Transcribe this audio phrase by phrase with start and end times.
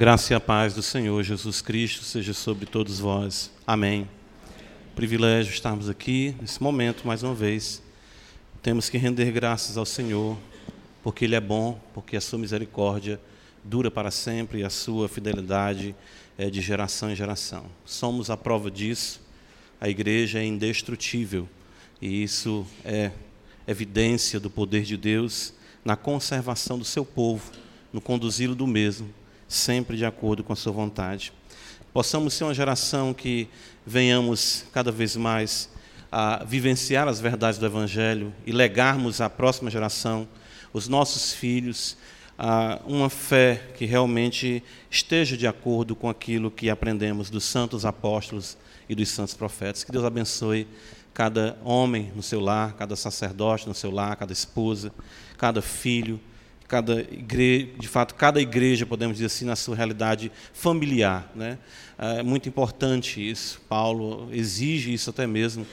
[0.00, 3.50] Graça e a paz do Senhor Jesus Cristo seja sobre todos vós.
[3.66, 4.08] Amém.
[4.96, 7.82] Privilégio estarmos aqui nesse momento mais uma vez.
[8.62, 10.38] Temos que render graças ao Senhor,
[11.02, 13.20] porque Ele é bom, porque a sua misericórdia
[13.62, 15.94] dura para sempre e a sua fidelidade
[16.38, 17.66] é de geração em geração.
[17.84, 19.20] Somos a prova disso.
[19.78, 21.46] A igreja é indestrutível
[22.00, 23.10] e isso é
[23.68, 25.52] evidência do poder de Deus
[25.84, 27.52] na conservação do seu povo,
[27.92, 29.19] no conduzi-lo do mesmo
[29.50, 31.32] sempre de acordo com a sua vontade.
[31.92, 33.48] Possamos ser uma geração que
[33.84, 35.68] venhamos cada vez mais
[36.10, 40.28] a vivenciar as verdades do Evangelho e legarmos à próxima geração,
[40.72, 41.96] os nossos filhos,
[42.86, 48.56] uma fé que realmente esteja de acordo com aquilo que aprendemos dos santos apóstolos
[48.88, 49.82] e dos santos profetas.
[49.82, 50.68] Que Deus abençoe
[51.12, 54.92] cada homem no seu lar, cada sacerdote no seu lar, cada esposa,
[55.36, 56.20] cada filho
[56.70, 61.28] cada igreja, de fato, cada igreja, podemos dizer assim, na sua realidade familiar.
[61.34, 61.58] Né?
[61.98, 63.60] É muito importante isso.
[63.68, 65.66] Paulo exige isso até mesmo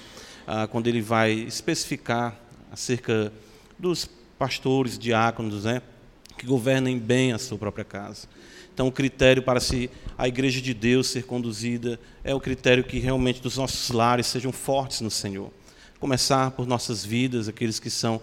[0.47, 2.35] ah, quando ele vai especificar
[2.71, 3.31] acerca
[3.77, 5.83] dos pastores, diáconos, né?
[6.35, 8.27] que governem bem a sua própria casa.
[8.73, 12.97] Então, o critério para se a igreja de Deus ser conduzida é o critério que
[12.97, 15.51] realmente dos nossos lares sejam fortes no Senhor.
[15.99, 18.19] Começar por nossas vidas, aqueles que são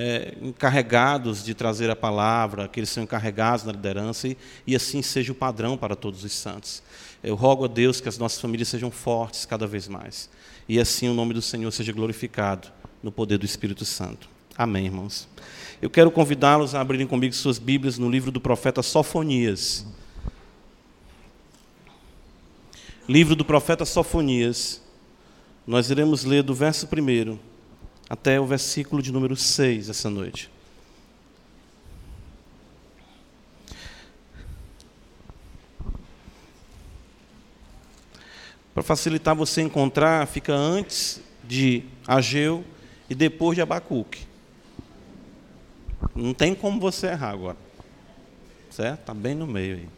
[0.00, 5.02] é, encarregados de trazer a palavra, que eles são encarregados na liderança, e, e assim
[5.02, 6.84] seja o padrão para todos os santos.
[7.20, 10.30] Eu rogo a Deus que as nossas famílias sejam fortes cada vez mais,
[10.68, 12.68] e assim o nome do Senhor seja glorificado
[13.02, 14.28] no poder do Espírito Santo.
[14.56, 15.28] Amém, irmãos.
[15.82, 19.84] Eu quero convidá-los a abrirem comigo suas Bíblias no livro do profeta Sofonias.
[23.08, 24.80] Livro do profeta Sofonias.
[25.66, 27.38] Nós iremos ler do verso 1
[28.08, 30.50] até o versículo de número 6 essa noite.
[38.72, 42.64] Para facilitar você encontrar, fica antes de Ageu
[43.10, 44.26] e depois de Abacuque.
[46.14, 47.56] Não tem como você errar agora.
[48.70, 49.00] Certo?
[49.00, 49.88] Está bem no meio aí.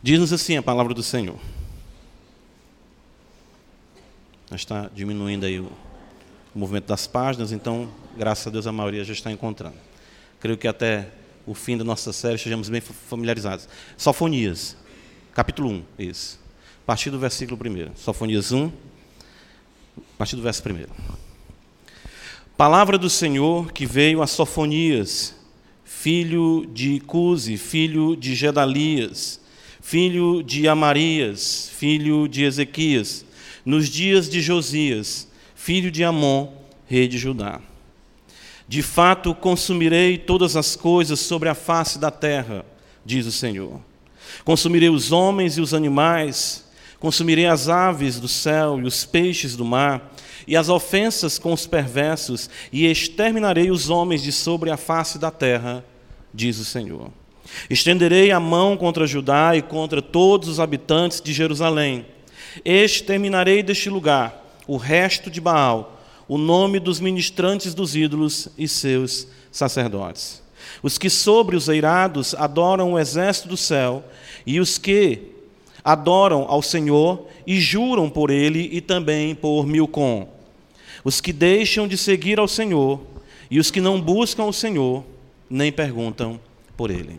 [0.00, 1.38] Diz-nos assim a palavra do Senhor.
[4.54, 5.64] Está diminuindo aí o,
[6.54, 9.76] o movimento das páginas, então, graças a Deus, a maioria já está encontrando.
[10.38, 11.08] Creio que até
[11.44, 13.68] o fim da nossa série estejamos bem familiarizados.
[13.96, 14.76] Sofonias,
[15.34, 16.40] capítulo 1, isso.
[16.84, 17.96] A partir do versículo 1.
[17.96, 20.86] Sofonias 1, a partir do verso 1.
[22.56, 25.34] Palavra do Senhor que veio a Sofonias,
[25.84, 29.40] filho de Cuse, filho de Gedalias,
[29.82, 33.25] filho de Amarias, filho de Ezequias,
[33.66, 36.52] nos dias de Josias, filho de Amon,
[36.86, 37.60] rei de Judá.
[38.68, 42.64] De fato, consumirei todas as coisas sobre a face da terra,
[43.04, 43.80] diz o Senhor.
[44.44, 46.64] Consumirei os homens e os animais,
[47.00, 50.12] consumirei as aves do céu e os peixes do mar,
[50.46, 55.32] e as ofensas com os perversos, e exterminarei os homens de sobre a face da
[55.32, 55.84] terra,
[56.32, 57.10] diz o Senhor.
[57.68, 62.06] Estenderei a mão contra Judá e contra todos os habitantes de Jerusalém
[62.64, 69.28] Exterminarei deste lugar o resto de Baal, o nome dos ministrantes dos ídolos e seus
[69.50, 70.42] sacerdotes.
[70.82, 74.04] Os que sobre os eirados adoram o exército do céu,
[74.44, 75.32] e os que
[75.84, 80.28] adoram ao Senhor e juram por ele e também por Milcom.
[81.04, 83.00] Os que deixam de seguir ao Senhor
[83.48, 85.04] e os que não buscam o Senhor,
[85.48, 86.40] nem perguntam
[86.76, 87.16] por ele.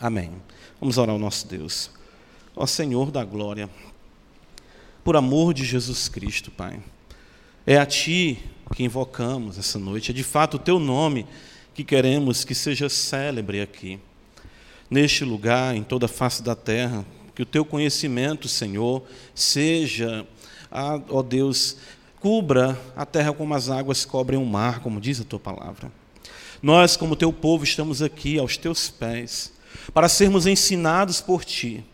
[0.00, 0.30] Amém.
[0.80, 1.90] Vamos orar ao nosso Deus.
[2.56, 3.68] Ó Senhor da glória,
[5.02, 6.80] por amor de Jesus Cristo, Pai.
[7.66, 8.38] É a Ti
[8.74, 11.26] que invocamos essa noite, é de fato o Teu nome
[11.74, 13.98] que queremos que seja célebre aqui,
[14.88, 19.02] neste lugar, em toda a face da terra, que o Teu conhecimento, Senhor,
[19.34, 20.26] seja,
[20.70, 21.76] ah, ó Deus,
[22.20, 25.90] cubra a terra como as águas cobrem o mar, como diz a Tua palavra.
[26.62, 29.52] Nós, como Teu povo, estamos aqui aos Teus pés,
[29.94, 31.84] para sermos ensinados por Ti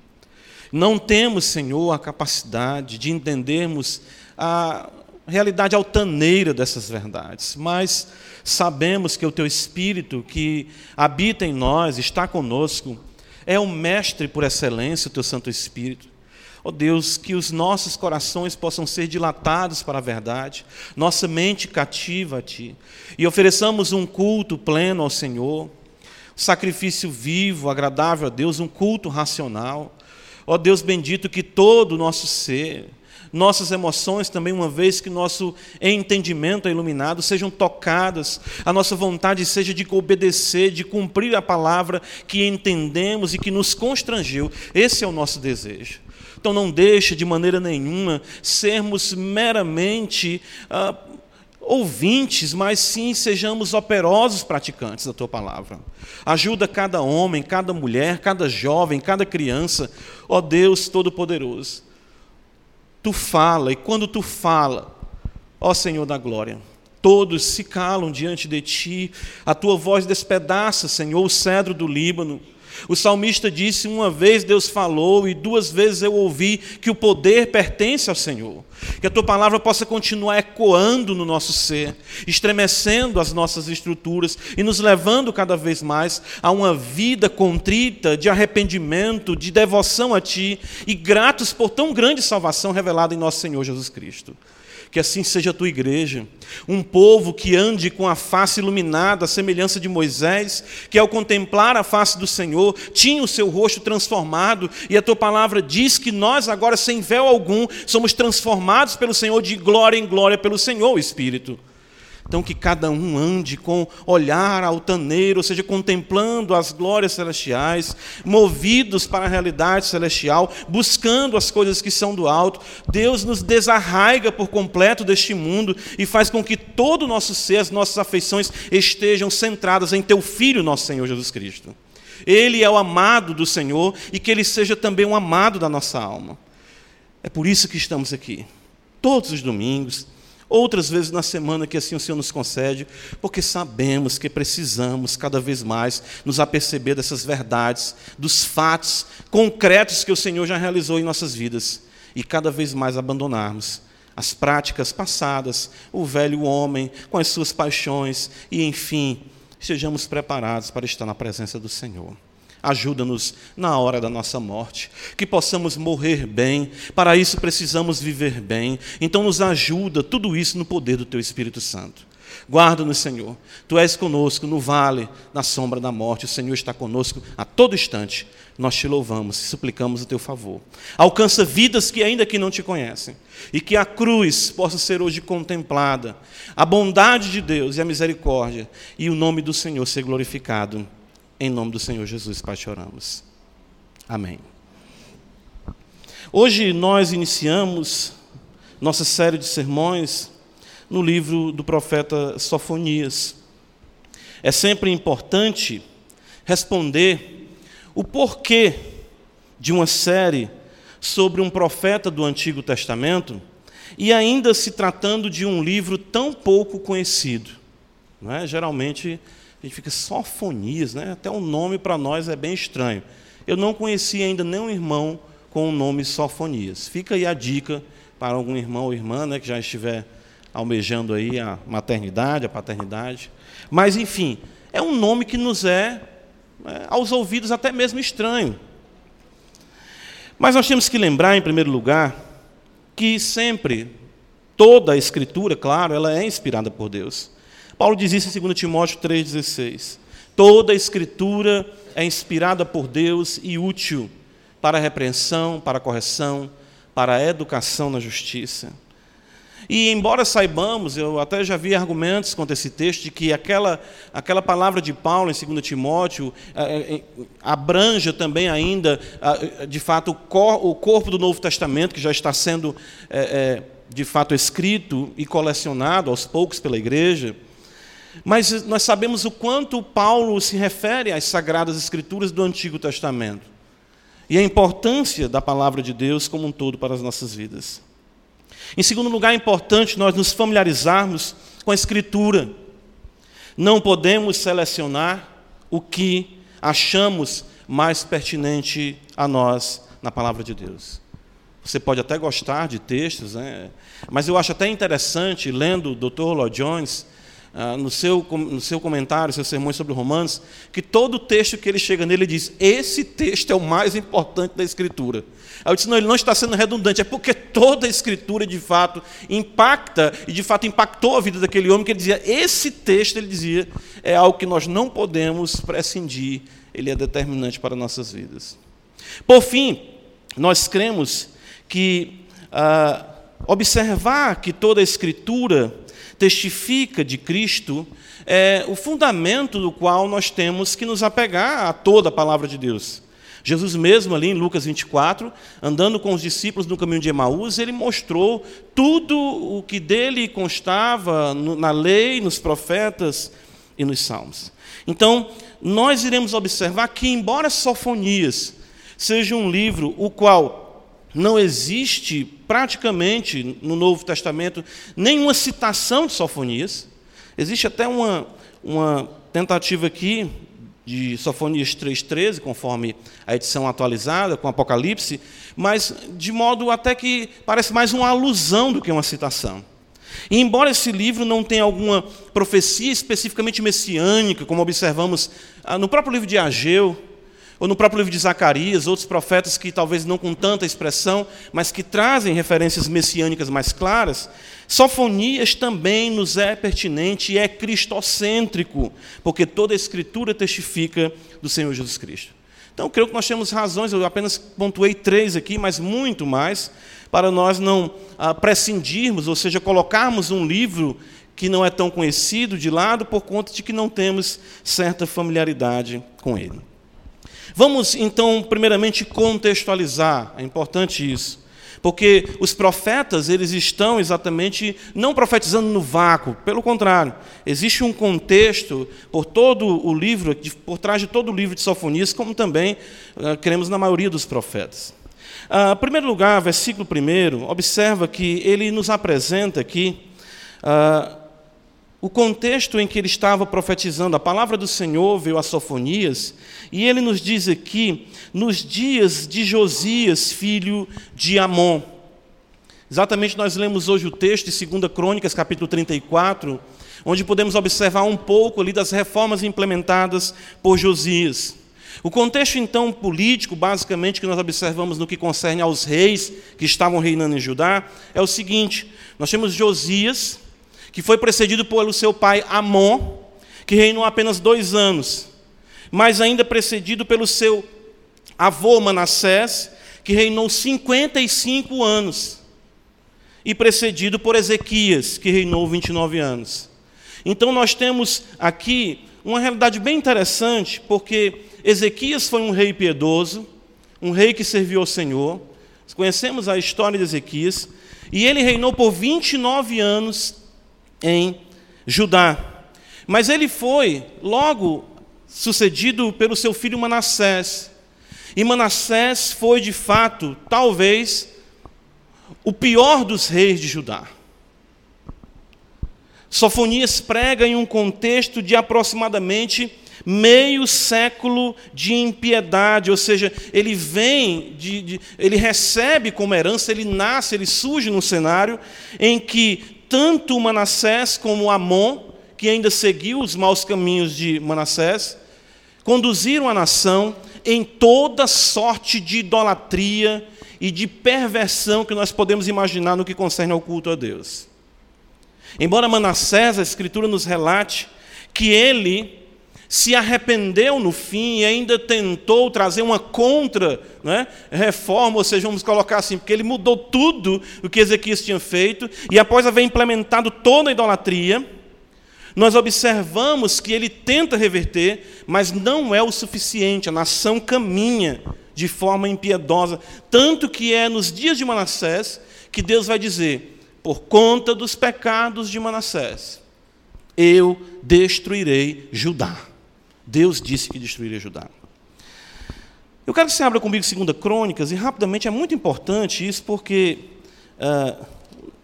[0.72, 4.02] não temos, Senhor, a capacidade de entendermos
[4.36, 4.90] a
[5.26, 8.08] realidade altaneira dessas verdades, mas
[8.44, 12.98] sabemos que o Teu Espírito que habita em nós, está conosco,
[13.44, 16.08] é o Mestre por excelência, o Teu Santo Espírito.
[16.62, 20.66] Ó oh Deus, que os nossos corações possam ser dilatados para a verdade,
[20.96, 22.74] nossa mente cativa a Ti,
[23.16, 25.70] e ofereçamos um culto pleno ao Senhor,
[26.34, 29.95] sacrifício vivo, agradável a Deus, um culto racional,
[30.46, 32.88] Ó Deus bendito, que todo o nosso ser,
[33.32, 39.44] nossas emoções também, uma vez que nosso entendimento é iluminado, sejam tocadas, a nossa vontade
[39.44, 44.50] seja de obedecer, de cumprir a palavra que entendemos e que nos constrangeu.
[44.74, 46.00] Esse é o nosso desejo.
[46.38, 50.40] Então não deixe de maneira nenhuma sermos meramente
[50.70, 50.94] ah,
[51.66, 55.80] ouvintes, mas sim sejamos operosos praticantes da tua palavra.
[56.24, 59.90] Ajuda cada homem, cada mulher, cada jovem, cada criança,
[60.28, 61.82] ó Deus Todo-Poderoso.
[63.02, 64.96] Tu fala, e quando tu fala,
[65.60, 66.58] ó Senhor da glória,
[67.02, 69.12] todos se calam diante de ti,
[69.44, 72.40] a tua voz despedaça, Senhor, o cedro do Líbano.
[72.88, 77.50] O salmista disse: Uma vez Deus falou, e duas vezes eu ouvi que o poder
[77.50, 78.64] pertence ao Senhor.
[79.00, 81.96] Que a tua palavra possa continuar ecoando no nosso ser,
[82.26, 88.28] estremecendo as nossas estruturas e nos levando cada vez mais a uma vida contrita, de
[88.28, 93.64] arrependimento, de devoção a Ti e gratos por tão grande salvação revelada em nosso Senhor
[93.64, 94.36] Jesus Cristo.
[94.96, 96.26] Que assim seja a tua igreja,
[96.66, 101.76] um povo que ande com a face iluminada, a semelhança de Moisés, que ao contemplar
[101.76, 106.10] a face do Senhor, tinha o seu rosto transformado, e a tua palavra diz que
[106.10, 110.98] nós agora, sem véu algum, somos transformados pelo Senhor de glória em glória pelo Senhor,
[110.98, 111.58] Espírito.
[112.28, 119.06] Então, que cada um ande com olhar altaneiro, ou seja, contemplando as glórias celestiais, movidos
[119.06, 122.60] para a realidade celestial, buscando as coisas que são do alto.
[122.90, 127.58] Deus nos desarraiga por completo deste mundo e faz com que todo o nosso ser,
[127.58, 131.74] as nossas afeições estejam centradas em Teu Filho, nosso Senhor Jesus Cristo.
[132.26, 136.00] Ele é o amado do Senhor e que Ele seja também um amado da nossa
[136.00, 136.36] alma.
[137.22, 138.44] É por isso que estamos aqui,
[139.00, 140.08] todos os domingos
[140.48, 142.86] outras vezes na semana que assim o Senhor nos concede,
[143.20, 150.12] porque sabemos que precisamos cada vez mais nos aperceber dessas verdades, dos fatos concretos que
[150.12, 151.82] o Senhor já realizou em nossas vidas
[152.14, 153.82] e cada vez mais abandonarmos
[154.16, 159.22] as práticas passadas, o velho homem com as suas paixões e, enfim,
[159.60, 162.16] estejamos preparados para estar na presença do Senhor.
[162.66, 166.72] Ajuda-nos na hora da nossa morte, que possamos morrer bem.
[166.96, 168.76] Para isso precisamos viver bem.
[169.00, 172.04] Então nos ajuda tudo isso no poder do teu Espírito Santo.
[172.50, 173.36] Guarda-nos, Senhor.
[173.68, 176.24] Tu és conosco no vale, na sombra da morte.
[176.24, 178.26] O Senhor está conosco a todo instante.
[178.58, 180.60] Nós te louvamos e suplicamos o teu favor.
[180.98, 183.16] Alcança vidas que ainda que não te conhecem.
[183.52, 186.16] E que a cruz possa ser hoje contemplada.
[186.56, 188.68] A bondade de Deus e a misericórdia.
[188.98, 190.84] E o nome do Senhor ser glorificado
[191.38, 193.22] em nome do Senhor Jesus, Pai, te oramos.
[194.08, 194.38] Amém.
[196.32, 198.14] Hoje nós iniciamos
[198.80, 200.30] nossa série de sermões
[200.88, 203.36] no livro do profeta Sofonias.
[204.42, 205.82] É sempre importante
[206.44, 207.50] responder
[207.94, 208.74] o porquê
[209.60, 210.50] de uma série
[211.00, 213.42] sobre um profeta do Antigo Testamento
[213.98, 217.50] e ainda se tratando de um livro tão pouco conhecido.
[218.20, 218.46] Não é?
[218.46, 219.20] Geralmente
[219.66, 221.12] a gente fica sofonias, né?
[221.12, 223.02] Até o nome para nós é bem estranho.
[223.44, 225.18] Eu não conheci ainda nenhum irmão
[225.50, 226.86] com o nome Sofonias.
[226.86, 227.82] Fica aí a dica
[228.16, 230.06] para algum irmão ou irmã né, que já estiver
[230.54, 233.28] almejando aí a maternidade, a paternidade.
[233.68, 234.38] Mas, enfim,
[234.72, 236.00] é um nome que nos é,
[236.64, 238.56] é aos ouvidos até mesmo estranho.
[240.38, 242.14] Mas nós temos que lembrar, em primeiro lugar,
[242.94, 243.90] que sempre,
[244.56, 247.34] toda a Escritura, claro, ela é inspirada por Deus.
[247.78, 249.98] Paulo diz isso em 2 Timóteo 3,16.
[250.34, 254.10] Toda a escritura é inspirada por Deus e útil
[254.60, 256.50] para a repreensão, para a correção,
[256.94, 258.72] para a educação na justiça.
[259.68, 263.80] E embora saibamos, eu até já vi argumentos contra esse texto, de que aquela,
[264.12, 267.02] aquela palavra de Paulo em 2 Timóteo é,
[267.42, 269.00] abranja também ainda,
[269.68, 272.76] de fato, o corpo do Novo Testamento, que já está sendo,
[273.10, 277.34] é, de fato, escrito e colecionado aos poucos pela igreja.
[278.24, 283.46] Mas nós sabemos o quanto Paulo se refere às sagradas escrituras do Antigo Testamento
[284.28, 287.80] e a importância da palavra de Deus como um todo para as nossas vidas.
[288.76, 292.48] Em segundo lugar, é importante nós nos familiarizarmos com a Escritura.
[293.56, 295.28] Não podemos selecionar
[295.70, 301.00] o que achamos mais pertinente a nós na palavra de Deus.
[301.64, 303.70] Você pode até gostar de textos, né?
[304.10, 306.22] mas eu acho até interessante, lendo o Dr.
[306.22, 307.06] Lloyd Jones,
[307.58, 311.78] ah, no, seu, no seu comentário, seus sermões sobre Romanos, que todo texto que ele
[311.78, 315.24] chega nele ele diz: esse texto é o mais importante da Escritura.
[315.64, 318.58] Aí eu disse: não, ele não está sendo redundante, é porque toda a Escritura de
[318.58, 323.16] fato impacta, e de fato impactou a vida daquele homem, que ele dizia: esse texto,
[323.16, 323.66] ele dizia,
[324.02, 326.42] é algo que nós não podemos prescindir,
[326.74, 328.58] ele é determinante para nossas vidas.
[329.26, 329.80] Por fim,
[330.36, 331.30] nós cremos
[331.66, 332.20] que.
[332.52, 333.12] Ah,
[333.46, 335.74] observar que toda a Escritura
[336.18, 337.86] testifica de Cristo
[338.26, 342.58] é o fundamento do qual nós temos que nos apegar a toda a palavra de
[342.58, 343.02] Deus.
[343.44, 345.32] Jesus mesmo ali em Lucas 24,
[345.62, 348.44] andando com os discípulos no caminho de Emaús, ele mostrou
[348.74, 353.30] tudo o que dele constava na lei, nos profetas
[353.78, 354.50] e nos salmos.
[354.84, 355.30] Então,
[355.62, 358.54] nós iremos observar que embora Sofonias
[358.96, 360.65] seja um livro o qual
[361.16, 364.64] não existe praticamente no Novo Testamento
[364.96, 366.86] nenhuma citação de Sofonias,
[367.36, 368.26] existe até uma,
[368.62, 370.30] uma tentativa aqui
[370.84, 372.94] de Sofonias 3,13, conforme
[373.26, 375.20] a edição atualizada, com Apocalipse,
[375.56, 379.64] mas de modo até que parece mais uma alusão do que uma citação.
[380.30, 385.30] E embora esse livro não tenha alguma profecia especificamente messiânica, como observamos
[385.64, 386.96] ah, no próprio livro de Ageu,
[387.58, 391.72] ou no próprio livro de Zacarias, outros profetas que talvez não com tanta expressão, mas
[391.72, 394.28] que trazem referências messiânicas mais claras,
[394.68, 401.72] Sofonias também nos é pertinente e é cristocêntrico, porque toda a Escritura testifica do Senhor
[401.72, 402.34] Jesus Cristo.
[402.74, 406.70] Então, creio que nós temos razões, eu apenas pontuei três aqui, mas muito mais,
[407.10, 410.98] para nós não ah, prescindirmos, ou seja, colocarmos um livro
[411.34, 416.02] que não é tão conhecido de lado por conta de que não temos certa familiaridade
[416.20, 416.60] com ele.
[417.54, 421.46] Vamos então, primeiramente, contextualizar, é importante isso.
[421.82, 427.14] Porque os profetas, eles estão exatamente não profetizando no vácuo, pelo contrário,
[427.44, 432.12] existe um contexto por todo o livro, por trás de todo o livro de Sofonias,
[432.12, 432.76] como também
[433.16, 434.94] uh, queremos na maioria dos profetas.
[435.48, 440.00] Uh, em primeiro lugar, versículo 1, observa que ele nos apresenta aqui
[440.62, 441.25] uh,
[442.06, 444.14] o contexto em que ele estava profetizando.
[444.14, 446.34] A palavra do Senhor veio a Sofonias,
[446.70, 450.86] e ele nos diz aqui, nos dias de Josias, filho
[451.16, 451.82] de Amon.
[452.88, 456.60] Exatamente nós lemos hoje o texto de 2 Crônicas, capítulo 34,
[457.04, 460.32] onde podemos observar um pouco ali das reformas implementadas
[460.62, 461.56] por Josias.
[462.04, 467.00] O contexto, então, político, basicamente, que nós observamos no que concerne aos reis que estavam
[467.00, 467.84] reinando em Judá,
[468.14, 468.86] é o seguinte:
[469.18, 470.45] nós temos Josias,
[470.96, 473.18] que foi precedido pelo seu pai Amon,
[473.66, 475.28] que reinou apenas dois anos,
[475.90, 477.62] mas ainda precedido pelo seu
[478.38, 479.70] avô Manassés,
[480.02, 482.40] que reinou 55 anos,
[483.44, 486.70] e precedido por Ezequias, que reinou 29 anos.
[487.26, 493.46] Então nós temos aqui uma realidade bem interessante, porque Ezequias foi um rei piedoso,
[494.00, 495.42] um rei que serviu ao Senhor.
[495.94, 497.68] Conhecemos a história de Ezequias,
[498.10, 500.45] e ele reinou por 29 anos
[501.02, 501.40] em
[501.86, 502.64] Judá.
[503.06, 504.84] Mas ele foi logo
[505.26, 507.70] sucedido pelo seu filho Manassés.
[508.34, 511.28] E Manassés foi, de fato, talvez,
[512.44, 514.04] o pior dos reis de Judá.
[516.28, 519.72] Sofonias prega em um contexto de aproximadamente
[520.04, 526.84] meio século de impiedade, ou seja, ele vem, de, de, ele recebe como herança, ele
[526.84, 528.58] nasce, ele surge num cenário
[529.00, 535.16] em que tanto Manassés como Amon, que ainda seguiu os maus caminhos de Manassés,
[535.84, 537.14] conduziram a nação
[537.44, 540.26] em toda sorte de idolatria
[540.60, 544.48] e de perversão que nós podemos imaginar no que concerne ao culto a Deus.
[545.58, 547.88] Embora Manassés, a Escritura nos relate
[548.34, 549.25] que ele
[549.68, 555.62] se arrependeu no fim e ainda tentou trazer uma contra né, reforma, ou seja, vamos
[555.62, 560.30] colocar assim, porque ele mudou tudo o que Ezequias tinha feito, e após haver implementado
[560.30, 561.44] toda a idolatria,
[562.34, 568.20] nós observamos que ele tenta reverter, mas não é o suficiente, a nação caminha
[568.54, 569.80] de forma impiedosa,
[570.10, 572.20] tanto que é nos dias de Manassés
[572.52, 576.42] que Deus vai dizer: por conta dos pecados de Manassés,
[577.16, 579.36] eu destruirei Judá.
[580.06, 581.48] Deus disse que destruiria Judá.
[583.06, 586.98] Eu quero que você abra comigo 2 Crônicas, e rapidamente é muito importante isso, porque
[587.58, 588.04] uh,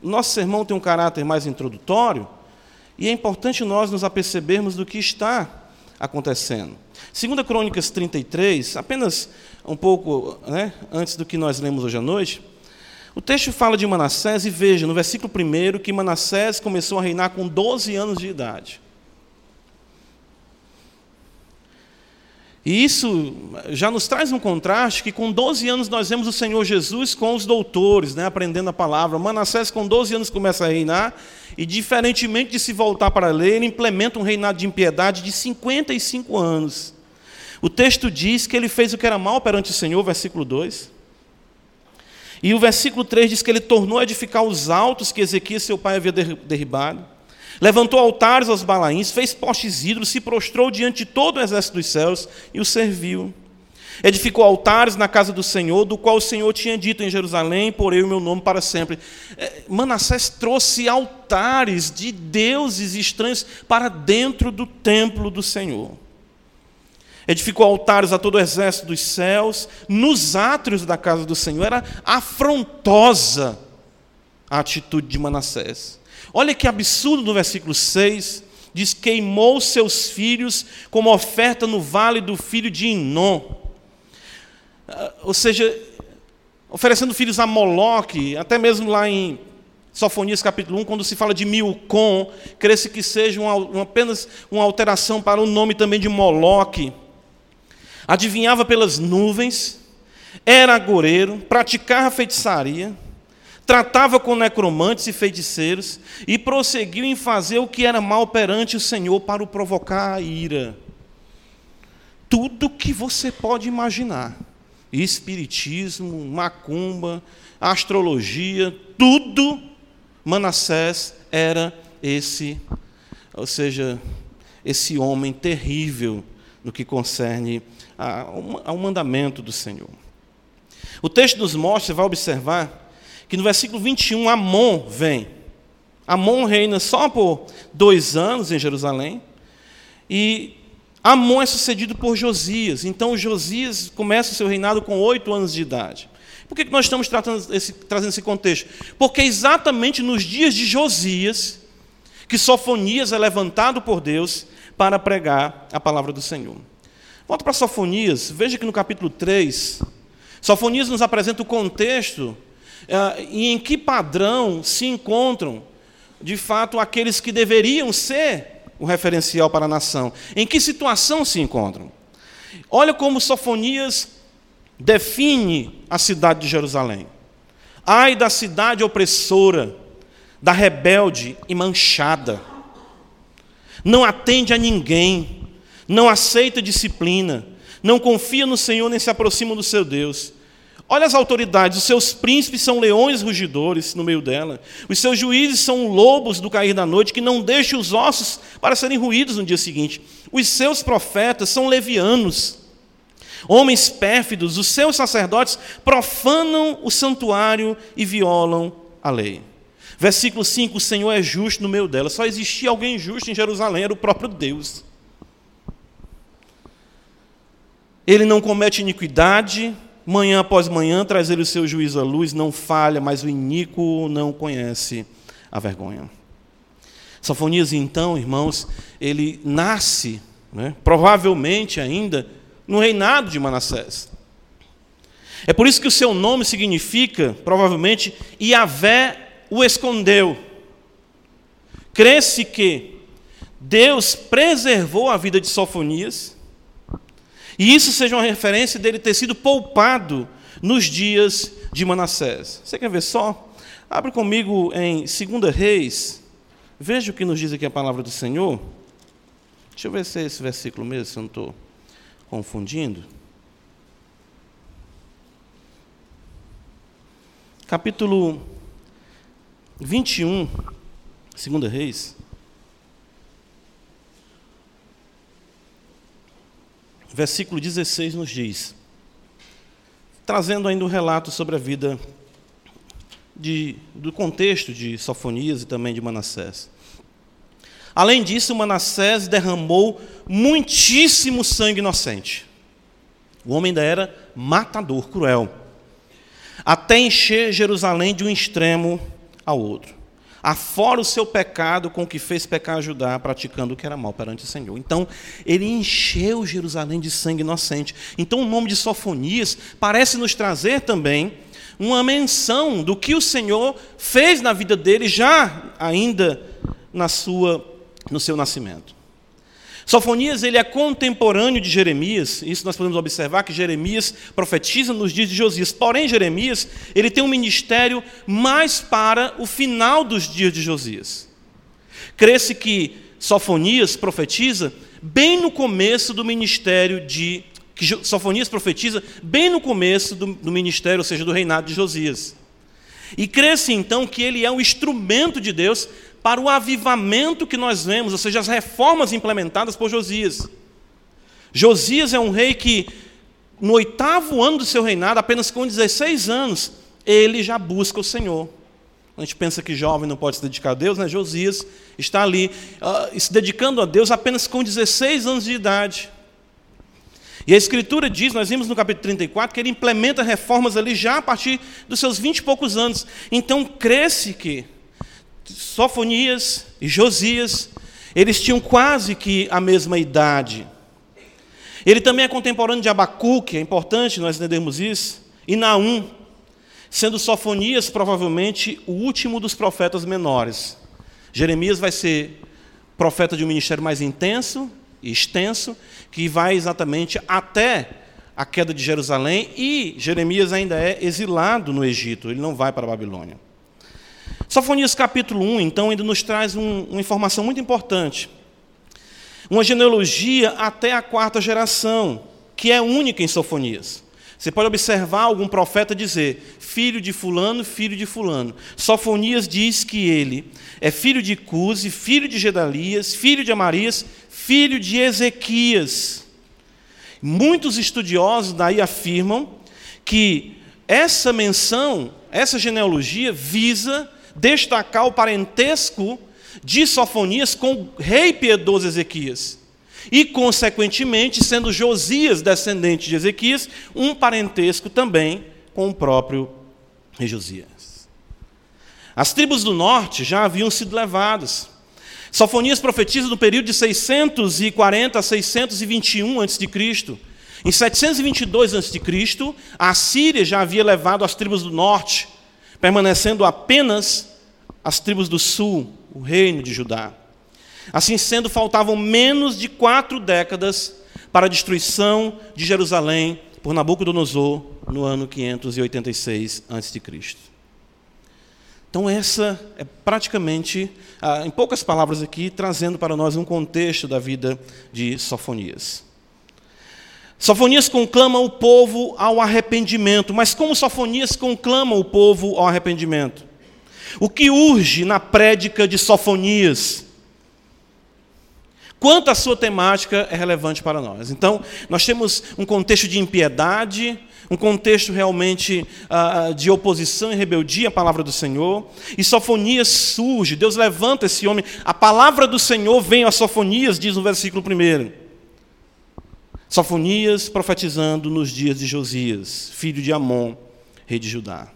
[0.02, 2.26] nosso sermão tem um caráter mais introdutório,
[2.96, 5.48] e é importante nós nos apercebermos do que está
[5.98, 6.76] acontecendo.
[7.12, 9.28] 2 Crônicas 33, apenas
[9.64, 12.42] um pouco né, antes do que nós lemos hoje à noite,
[13.14, 17.30] o texto fala de Manassés, e veja, no versículo 1, que Manassés começou a reinar
[17.30, 18.80] com 12 anos de idade.
[22.64, 23.34] E isso
[23.70, 27.34] já nos traz um contraste que com 12 anos nós vemos o Senhor Jesus com
[27.34, 29.18] os doutores, né, aprendendo a palavra.
[29.18, 31.14] Manassés com 12 anos começa a reinar
[31.58, 35.32] e diferentemente de se voltar para a lei, ele implementa um reinado de impiedade de
[35.32, 36.94] 55 anos.
[37.60, 40.90] O texto diz que ele fez o que era mal perante o Senhor, versículo 2.
[42.42, 45.78] E o versículo 3 diz que ele tornou a edificar os altos que Ezequias, seu
[45.78, 47.04] pai, havia derribado.
[47.60, 51.86] Levantou altares aos balaíns, fez postes ídolos, se prostrou diante de todo o exército dos
[51.86, 53.32] céus e o serviu.
[54.02, 58.02] Edificou altares na casa do Senhor, do qual o Senhor tinha dito em Jerusalém: porei
[58.02, 58.98] o meu nome para sempre.
[59.36, 65.92] É, Manassés trouxe altares de deuses estranhos para dentro do templo do Senhor.
[67.28, 71.64] Edificou altares a todo o exército dos céus, nos átrios da casa do Senhor.
[71.64, 73.58] Era afrontosa
[74.50, 76.00] a atitude de Manassés.
[76.32, 78.42] Olha que absurdo no versículo 6,
[78.74, 83.40] diz: queimou seus filhos como oferta no vale do filho de Inom.
[84.88, 85.74] Ah, ou seja,
[86.68, 89.38] oferecendo filhos a Moloque, até mesmo lá em
[89.92, 94.62] Sofonias capítulo 1, quando se fala de Milcom, cresce que seja uma, uma, apenas uma
[94.62, 96.92] alteração para o nome também de Moloque.
[98.08, 99.80] Adivinhava pelas nuvens,
[100.46, 102.92] era agoreiro, praticava feitiçaria,
[103.66, 108.80] tratava com necromantes e feiticeiros e prosseguiu em fazer o que era mal perante o
[108.80, 110.76] Senhor para o provocar a ira.
[112.28, 114.36] Tudo que você pode imaginar
[114.92, 117.22] espiritismo, macumba,
[117.60, 119.60] astrologia, tudo,
[120.24, 122.60] Manassés era esse,
[123.32, 124.00] ou seja,
[124.64, 126.22] esse homem terrível
[126.62, 127.62] no que concerne
[128.64, 129.88] ao mandamento do Senhor.
[131.00, 132.81] O texto nos mostra, vai observar,
[133.32, 135.26] que no versículo 21, Amon vem.
[136.06, 139.22] Amon reina só por dois anos em Jerusalém,
[140.10, 140.58] e
[141.02, 142.84] Amon é sucedido por Josias.
[142.84, 146.10] Então Josias começa o seu reinado com oito anos de idade.
[146.46, 147.08] Por que nós estamos
[147.50, 148.68] esse, trazendo esse contexto?
[148.98, 151.58] Porque é exatamente nos dias de Josias
[152.28, 154.46] que Sofonias é levantado por Deus
[154.76, 156.58] para pregar a palavra do Senhor.
[157.26, 159.80] Volta para Sofonias, veja que no capítulo 3,
[160.42, 162.36] Sofonias nos apresenta o contexto
[163.30, 165.62] e em que padrão se encontram,
[166.20, 170.12] de fato, aqueles que deveriam ser o referencial para a nação.
[170.34, 171.90] Em que situação se encontram?
[172.70, 174.08] Olha como Sofonias
[174.78, 177.06] define a cidade de Jerusalém.
[177.86, 179.76] Ai da cidade opressora,
[180.40, 182.40] da rebelde e manchada.
[183.84, 185.48] Não atende a ninguém,
[185.88, 187.46] não aceita disciplina,
[187.82, 190.32] não confia no Senhor nem se aproxima do seu Deus.
[190.92, 194.60] Olha as autoridades, os seus príncipes são leões rugidores no meio dela.
[194.90, 198.76] Os seus juízes são lobos do cair da noite que não deixam os ossos para
[198.76, 200.02] serem ruídos no dia seguinte.
[200.30, 202.58] Os seus profetas são levianos,
[203.48, 204.58] homens pérfidos.
[204.58, 208.70] Os seus sacerdotes profanam o santuário e violam
[209.02, 209.40] a lei.
[209.96, 212.10] Versículo 5: O Senhor é justo no meio dela.
[212.10, 214.84] Só existia alguém justo em Jerusalém, era o próprio Deus.
[218.06, 222.50] Ele não comete iniquidade, Manhã após manhã traz ele o seu juízo à luz, não
[222.50, 225.06] falha, mas o iníquo não conhece
[225.50, 226.10] a vergonha.
[227.20, 228.66] Sofonias, então, irmãos,
[229.00, 230.20] ele nasce,
[230.52, 232.26] né, provavelmente ainda,
[232.66, 234.10] no reinado de Manassés.
[235.46, 240.36] É por isso que o seu nome significa, provavelmente, Iavé o escondeu.
[241.92, 242.96] Cresce que
[243.60, 246.36] Deus preservou a vida de Sofonias
[247.58, 250.28] e isso seja uma referência dele ter sido poupado
[250.60, 252.62] nos dias de Manassés.
[252.64, 253.48] Você quer ver só?
[253.88, 256.22] Abre comigo em 2 Reis.
[256.78, 258.60] Veja o que nos diz aqui a palavra do Senhor.
[259.70, 261.54] Deixa eu ver se é esse versículo mesmo, se eu não estou
[262.28, 263.04] confundindo.
[267.66, 268.40] Capítulo
[269.80, 270.48] 21,
[271.32, 272.16] 2 Reis.
[277.12, 278.74] Versículo 16 nos diz,
[280.24, 281.98] trazendo ainda um relato sobre a vida
[283.36, 286.70] de, do contexto de Sofonias e também de Manassés.
[287.94, 292.46] Além disso, Manassés derramou muitíssimo sangue inocente.
[293.44, 295.52] O homem ainda era matador, cruel,
[296.64, 299.00] até encher Jerusalém de um extremo
[299.44, 300.01] ao outro
[300.42, 304.12] afora o seu pecado com o que fez pecar Judá, praticando o que era mal
[304.12, 304.76] perante o Senhor.
[304.76, 305.06] Então,
[305.46, 307.94] ele encheu Jerusalém de sangue inocente.
[308.18, 311.34] Então, o nome de Sofonias parece nos trazer também
[311.78, 316.42] uma menção do que o Senhor fez na vida dele já ainda
[316.92, 317.64] na sua
[318.10, 319.01] no seu nascimento.
[319.84, 325.28] Sofonias ele é contemporâneo de Jeremias, isso nós podemos observar que Jeremias profetiza nos dias
[325.28, 325.72] de Josias.
[325.72, 331.28] Porém, Jeremias ele tem um ministério mais para o final dos dias de Josias.
[332.16, 339.60] Cresce que Sofonias profetiza bem no começo do ministério de que Sofonias profetiza bem no
[339.60, 342.36] começo do, do ministério, ou seja, do reinado de Josias.
[343.16, 345.88] E crê-se então que ele é um instrumento de Deus
[346.22, 350.48] para o avivamento que nós vemos, ou seja, as reformas implementadas por Josias.
[351.52, 352.86] Josias é um rei que,
[353.60, 356.72] no oitavo ano do seu reinado, apenas com 16 anos,
[357.04, 358.48] ele já busca o Senhor.
[359.16, 361.06] A gente pensa que jovem não pode se dedicar a Deus, né?
[361.06, 361.66] Josias
[361.98, 366.08] está ali uh, se dedicando a Deus apenas com 16 anos de idade.
[367.46, 371.18] E a Escritura diz, nós vimos no capítulo 34, que ele implementa reformas ali já
[371.18, 373.06] a partir dos seus vinte e poucos anos.
[373.30, 374.64] Então, cresce que
[375.44, 377.70] Sofonias e Josias,
[378.14, 380.66] eles tinham quase que a mesma idade.
[381.84, 386.08] Ele também é contemporâneo de Abacuque, é importante nós entendermos isso, e Naum,
[386.88, 390.76] sendo Sofonias provavelmente o último dos profetas menores.
[391.32, 392.40] Jeremias vai ser
[392.96, 394.70] profeta de um ministério mais intenso
[395.02, 395.76] e extenso,
[396.10, 397.88] que vai exatamente até
[398.36, 402.86] a queda de Jerusalém, e Jeremias ainda é exilado no Egito, ele não vai para
[402.86, 403.36] a Babilônia.
[404.52, 408.28] Sofonias capítulo 1, então, ainda nos traz um, uma informação muito importante.
[409.48, 414.04] Uma genealogia até a quarta geração, que é única em Sofonias.
[414.36, 418.54] Você pode observar algum profeta dizer, filho de fulano, filho de fulano.
[418.76, 420.44] Sofonias diz que ele
[420.82, 426.26] é filho de Cuse, filho de Gedalias, filho de Amarias, filho de Ezequias.
[427.22, 429.48] Muitos estudiosos daí afirmam
[430.04, 436.18] que essa menção, essa genealogia visa destacar o parentesco
[436.62, 439.58] de Sofonias com o rei piedoso Ezequias.
[440.10, 446.50] E, consequentemente, sendo Josias descendente de Ezequias, um parentesco também com o próprio
[447.18, 448.08] rei Josias.
[449.14, 451.68] As tribos do norte já haviam sido levadas.
[452.30, 456.66] Sofonias profetiza no período de 640 a 621 a.C.
[457.64, 459.00] Em 722 a.C.,
[459.78, 462.26] a Síria já havia levado as tribos do norte,
[462.82, 464.32] permanecendo apenas
[464.82, 467.14] as tribos do sul, o reino de Judá.
[467.92, 470.96] Assim sendo, faltavam menos de quatro décadas
[471.30, 477.00] para a destruição de Jerusalém por Nabucodonosor no ano 586 a.C.
[478.90, 480.90] Então, essa é praticamente,
[481.20, 484.58] ah, em poucas palavras aqui, trazendo para nós um contexto da vida
[484.92, 486.04] de Sofonias.
[487.42, 493.44] Sofonias conclama o povo ao arrependimento, mas como Sofonias conclama o povo ao arrependimento?
[494.20, 497.04] O que urge na prédica de Sofonias?
[499.00, 501.32] Quanto a sua temática é relevante para nós.
[501.32, 504.16] Então, nós temos um contexto de impiedade,
[504.48, 508.86] um contexto realmente uh, de oposição e rebeldia à palavra do Senhor.
[509.18, 511.64] E Sofonias surge, Deus levanta esse homem.
[511.84, 515.21] A palavra do Senhor vem a Sofonias, diz no versículo 1.
[516.72, 520.54] Sofonias profetizando nos dias de Josias, filho de Amon,
[521.04, 521.68] rei de Judá.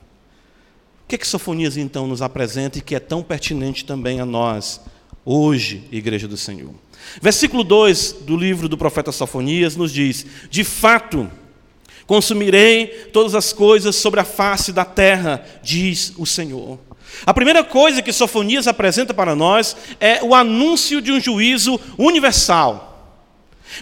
[1.04, 4.24] O que, é que Sofonias então nos apresenta e que é tão pertinente também a
[4.24, 4.80] nós,
[5.22, 6.72] hoje, Igreja do Senhor?
[7.20, 11.30] Versículo 2 do livro do profeta Sofonias nos diz: De fato,
[12.06, 16.78] Consumirei todas as coisas sobre a face da terra, diz o Senhor.
[17.26, 22.95] A primeira coisa que Sofonias apresenta para nós é o anúncio de um juízo universal.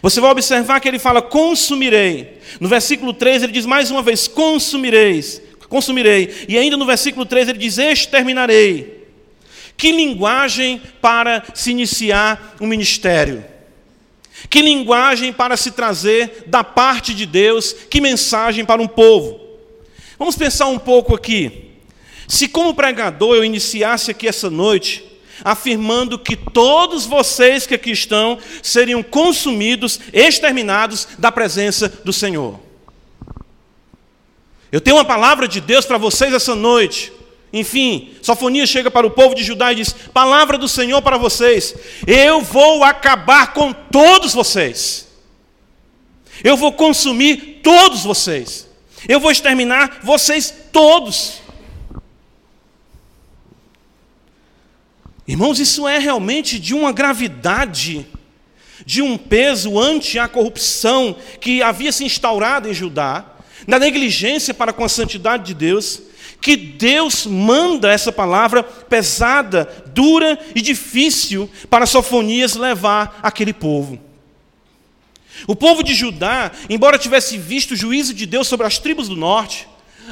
[0.03, 2.39] Você vai observar que ele fala consumirei.
[2.61, 6.47] No versículo 3 ele diz mais uma vez consumireis, consumirei.
[6.49, 9.05] E ainda no versículo 3 ele diz exterminarei.
[9.77, 13.45] Que linguagem para se iniciar um ministério?
[14.49, 19.41] Que linguagem para se trazer da parte de Deus, que mensagem para um povo.
[20.19, 21.73] Vamos pensar um pouco aqui.
[22.29, 25.05] Se, como pregador, eu iniciasse aqui essa noite,
[25.43, 32.61] afirmando que todos vocês que aqui estão seriam consumidos, exterminados da presença do Senhor.
[34.71, 37.13] Eu tenho uma palavra de Deus para vocês essa noite.
[37.53, 41.77] Enfim, Sofonia chega para o povo de Judá e diz: Palavra do Senhor para vocês,
[42.05, 45.07] eu vou acabar com todos vocês,
[46.43, 48.69] eu vou consumir todos vocês,
[49.09, 51.44] eu vou exterminar vocês todos.
[55.27, 58.07] Irmãos, isso é realmente de uma gravidade,
[58.85, 63.25] de um peso ante a corrupção que havia se instaurado em Judá,
[63.67, 66.03] na negligência para com a santidade de Deus
[66.45, 73.99] que Deus manda essa palavra pesada, dura e difícil para Sofonias levar aquele povo.
[75.47, 79.17] O povo de Judá, embora tivesse visto o juízo de Deus sobre as tribos do
[79.17, 79.67] norte,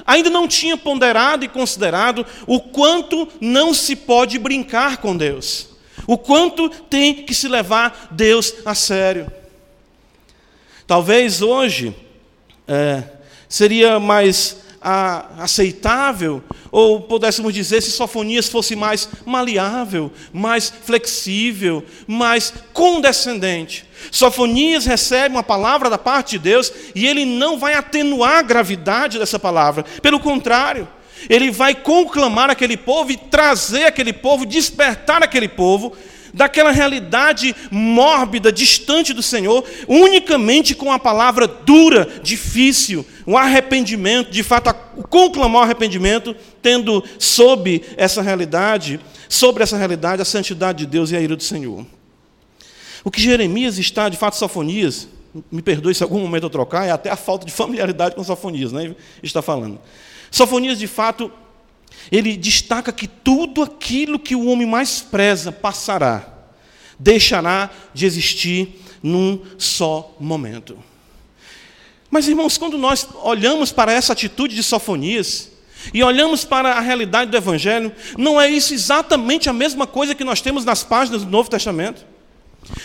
[0.07, 5.68] ainda não tinha ponderado e considerado o quanto não se pode brincar com Deus,
[6.07, 9.31] o quanto tem que se levar Deus a sério.
[10.87, 11.94] Talvez hoje
[12.66, 13.02] é,
[13.48, 22.52] seria mais a, aceitável, ou pudéssemos dizer, se Sofonias fosse mais maleável, mais flexível, mais
[22.72, 23.87] condescendente.
[24.10, 29.18] Sofonias recebe uma palavra da parte de Deus e ele não vai atenuar a gravidade
[29.18, 30.88] dessa palavra, pelo contrário,
[31.28, 35.96] ele vai conclamar aquele povo e trazer aquele povo, despertar aquele povo
[36.32, 44.42] daquela realidade mórbida, distante do Senhor, unicamente com a palavra dura, difícil, o arrependimento, de
[44.42, 44.72] fato,
[45.10, 51.16] conclamar o arrependimento, tendo sob essa realidade, sobre essa realidade, a santidade de Deus e
[51.16, 51.84] a ira do Senhor.
[53.04, 55.08] O que Jeremias está, de fato, Sofonias,
[55.50, 58.72] me perdoe se algum momento eu trocar, é até a falta de familiaridade com Sofonias,
[58.72, 58.94] né?
[59.22, 59.80] Está falando.
[60.30, 61.30] Sofonias, de fato,
[62.10, 66.28] ele destaca que tudo aquilo que o homem mais preza passará,
[66.98, 70.78] deixará de existir num só momento.
[72.10, 75.50] Mas, irmãos, quando nós olhamos para essa atitude de Sofonias,
[75.92, 80.22] e olhamos para a realidade do Evangelho, não é isso exatamente a mesma coisa que
[80.22, 82.12] nós temos nas páginas do Novo Testamento?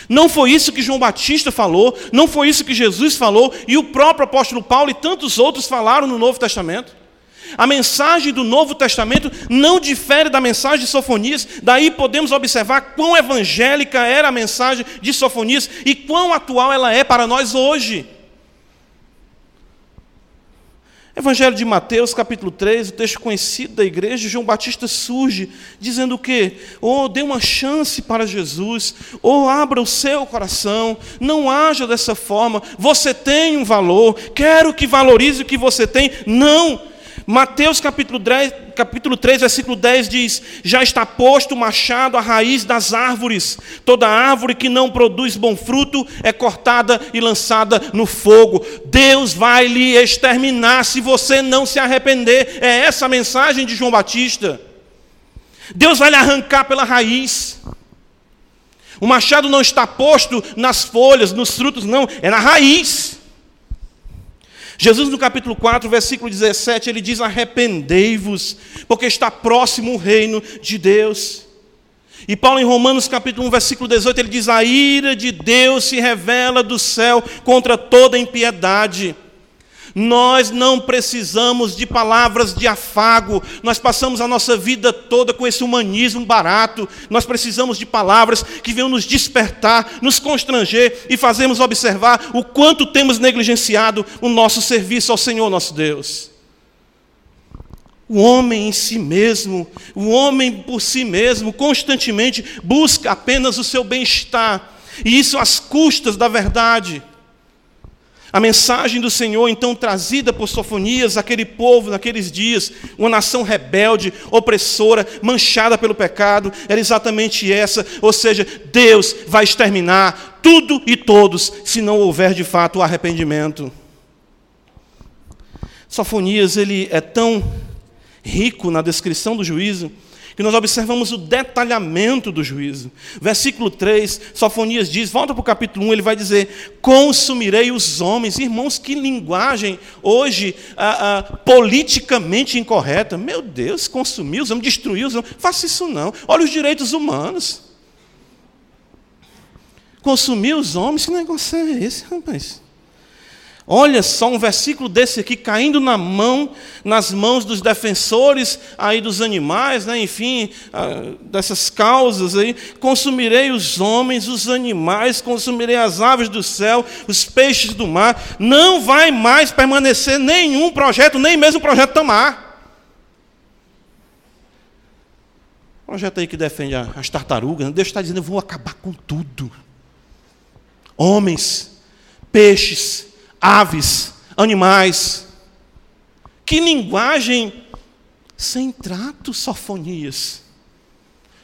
[0.08, 3.84] Não foi isso que João Batista falou, não foi isso que Jesus falou, e o
[3.84, 6.96] próprio apóstolo Paulo e tantos outros falaram no Novo Testamento?
[7.56, 13.16] A mensagem do Novo Testamento não difere da mensagem de Sofonias, daí podemos observar quão
[13.16, 18.06] evangélica era a mensagem de Sofonias e quão atual ela é para nós hoje.
[21.18, 25.50] Evangelho de Mateus, capítulo 3, o texto conhecido da igreja, João Batista surge
[25.80, 26.58] dizendo o quê?
[26.80, 32.62] Oh, dê uma chance para Jesus, oh, abra o seu coração, não haja dessa forma,
[32.78, 36.12] você tem um valor, quero que valorize o que você tem.
[36.24, 36.80] Não,
[37.30, 42.64] Mateus capítulo 3, capítulo 3, versículo 10 diz: Já está posto o machado à raiz
[42.64, 43.58] das árvores.
[43.84, 48.64] Toda árvore que não produz bom fruto é cortada e lançada no fogo.
[48.86, 52.60] Deus vai lhe exterminar se você não se arrepender.
[52.62, 54.58] É essa a mensagem de João Batista.
[55.74, 57.60] Deus vai lhe arrancar pela raiz.
[58.98, 63.18] O machado não está posto nas folhas, nos frutos, não, é na raiz.
[64.80, 70.78] Jesus, no capítulo 4, versículo 17, ele diz: Arrependei-vos, porque está próximo o reino de
[70.78, 71.44] Deus.
[72.28, 76.00] E Paulo, em Romanos, capítulo 1, versículo 18, ele diz: A ira de Deus se
[76.00, 79.16] revela do céu contra toda impiedade
[79.98, 85.64] nós não precisamos de palavras de afago, nós passamos a nossa vida toda com esse
[85.64, 92.30] humanismo barato, nós precisamos de palavras que venham nos despertar, nos constranger e fazermos observar
[92.32, 96.30] o quanto temos negligenciado o nosso serviço ao Senhor nosso Deus.
[98.08, 103.82] O homem em si mesmo, o homem por si mesmo, constantemente busca apenas o seu
[103.82, 107.02] bem-estar, e isso às custas da verdade.
[108.38, 114.12] A mensagem do Senhor, então, trazida por Sofonias, aquele povo naqueles dias, uma nação rebelde,
[114.30, 121.52] opressora, manchada pelo pecado, era exatamente essa: ou seja, Deus vai exterminar tudo e todos,
[121.64, 123.72] se não houver de fato o arrependimento.
[125.88, 127.42] Sofonias, ele é tão
[128.22, 129.90] rico na descrição do juízo,
[130.38, 132.92] que nós observamos o detalhamento do juízo.
[133.20, 138.38] Versículo 3, Sofonias diz, volta para o capítulo 1, ele vai dizer: Consumirei os homens.
[138.38, 143.18] Irmãos, que linguagem hoje ah, ah, politicamente incorreta.
[143.18, 145.34] Meu Deus, consumir os homens, destruir os homens.
[145.40, 146.14] Faça isso não.
[146.28, 147.64] Olha os direitos humanos.
[150.02, 152.62] Consumir os homens, que negócio é esse, rapaz?
[153.70, 156.52] Olha só um versículo desse aqui caindo na mão,
[156.82, 159.98] nas mãos dos defensores aí dos animais, né?
[159.98, 162.56] enfim, ah, dessas causas aí.
[162.80, 168.18] Consumirei os homens, os animais, consumirei as aves do céu, os peixes do mar.
[168.38, 172.48] Não vai mais permanecer nenhum projeto, nem mesmo o projeto Tamar.
[175.84, 177.66] Projeto aí que defende as tartarugas.
[177.66, 177.72] Né?
[177.72, 179.52] Deus está dizendo: eu vou acabar com tudo.
[180.96, 181.82] Homens,
[182.32, 183.07] peixes,
[183.40, 185.26] aves, animais.
[186.44, 187.64] Que linguagem
[188.36, 190.42] sem trato, sofonias.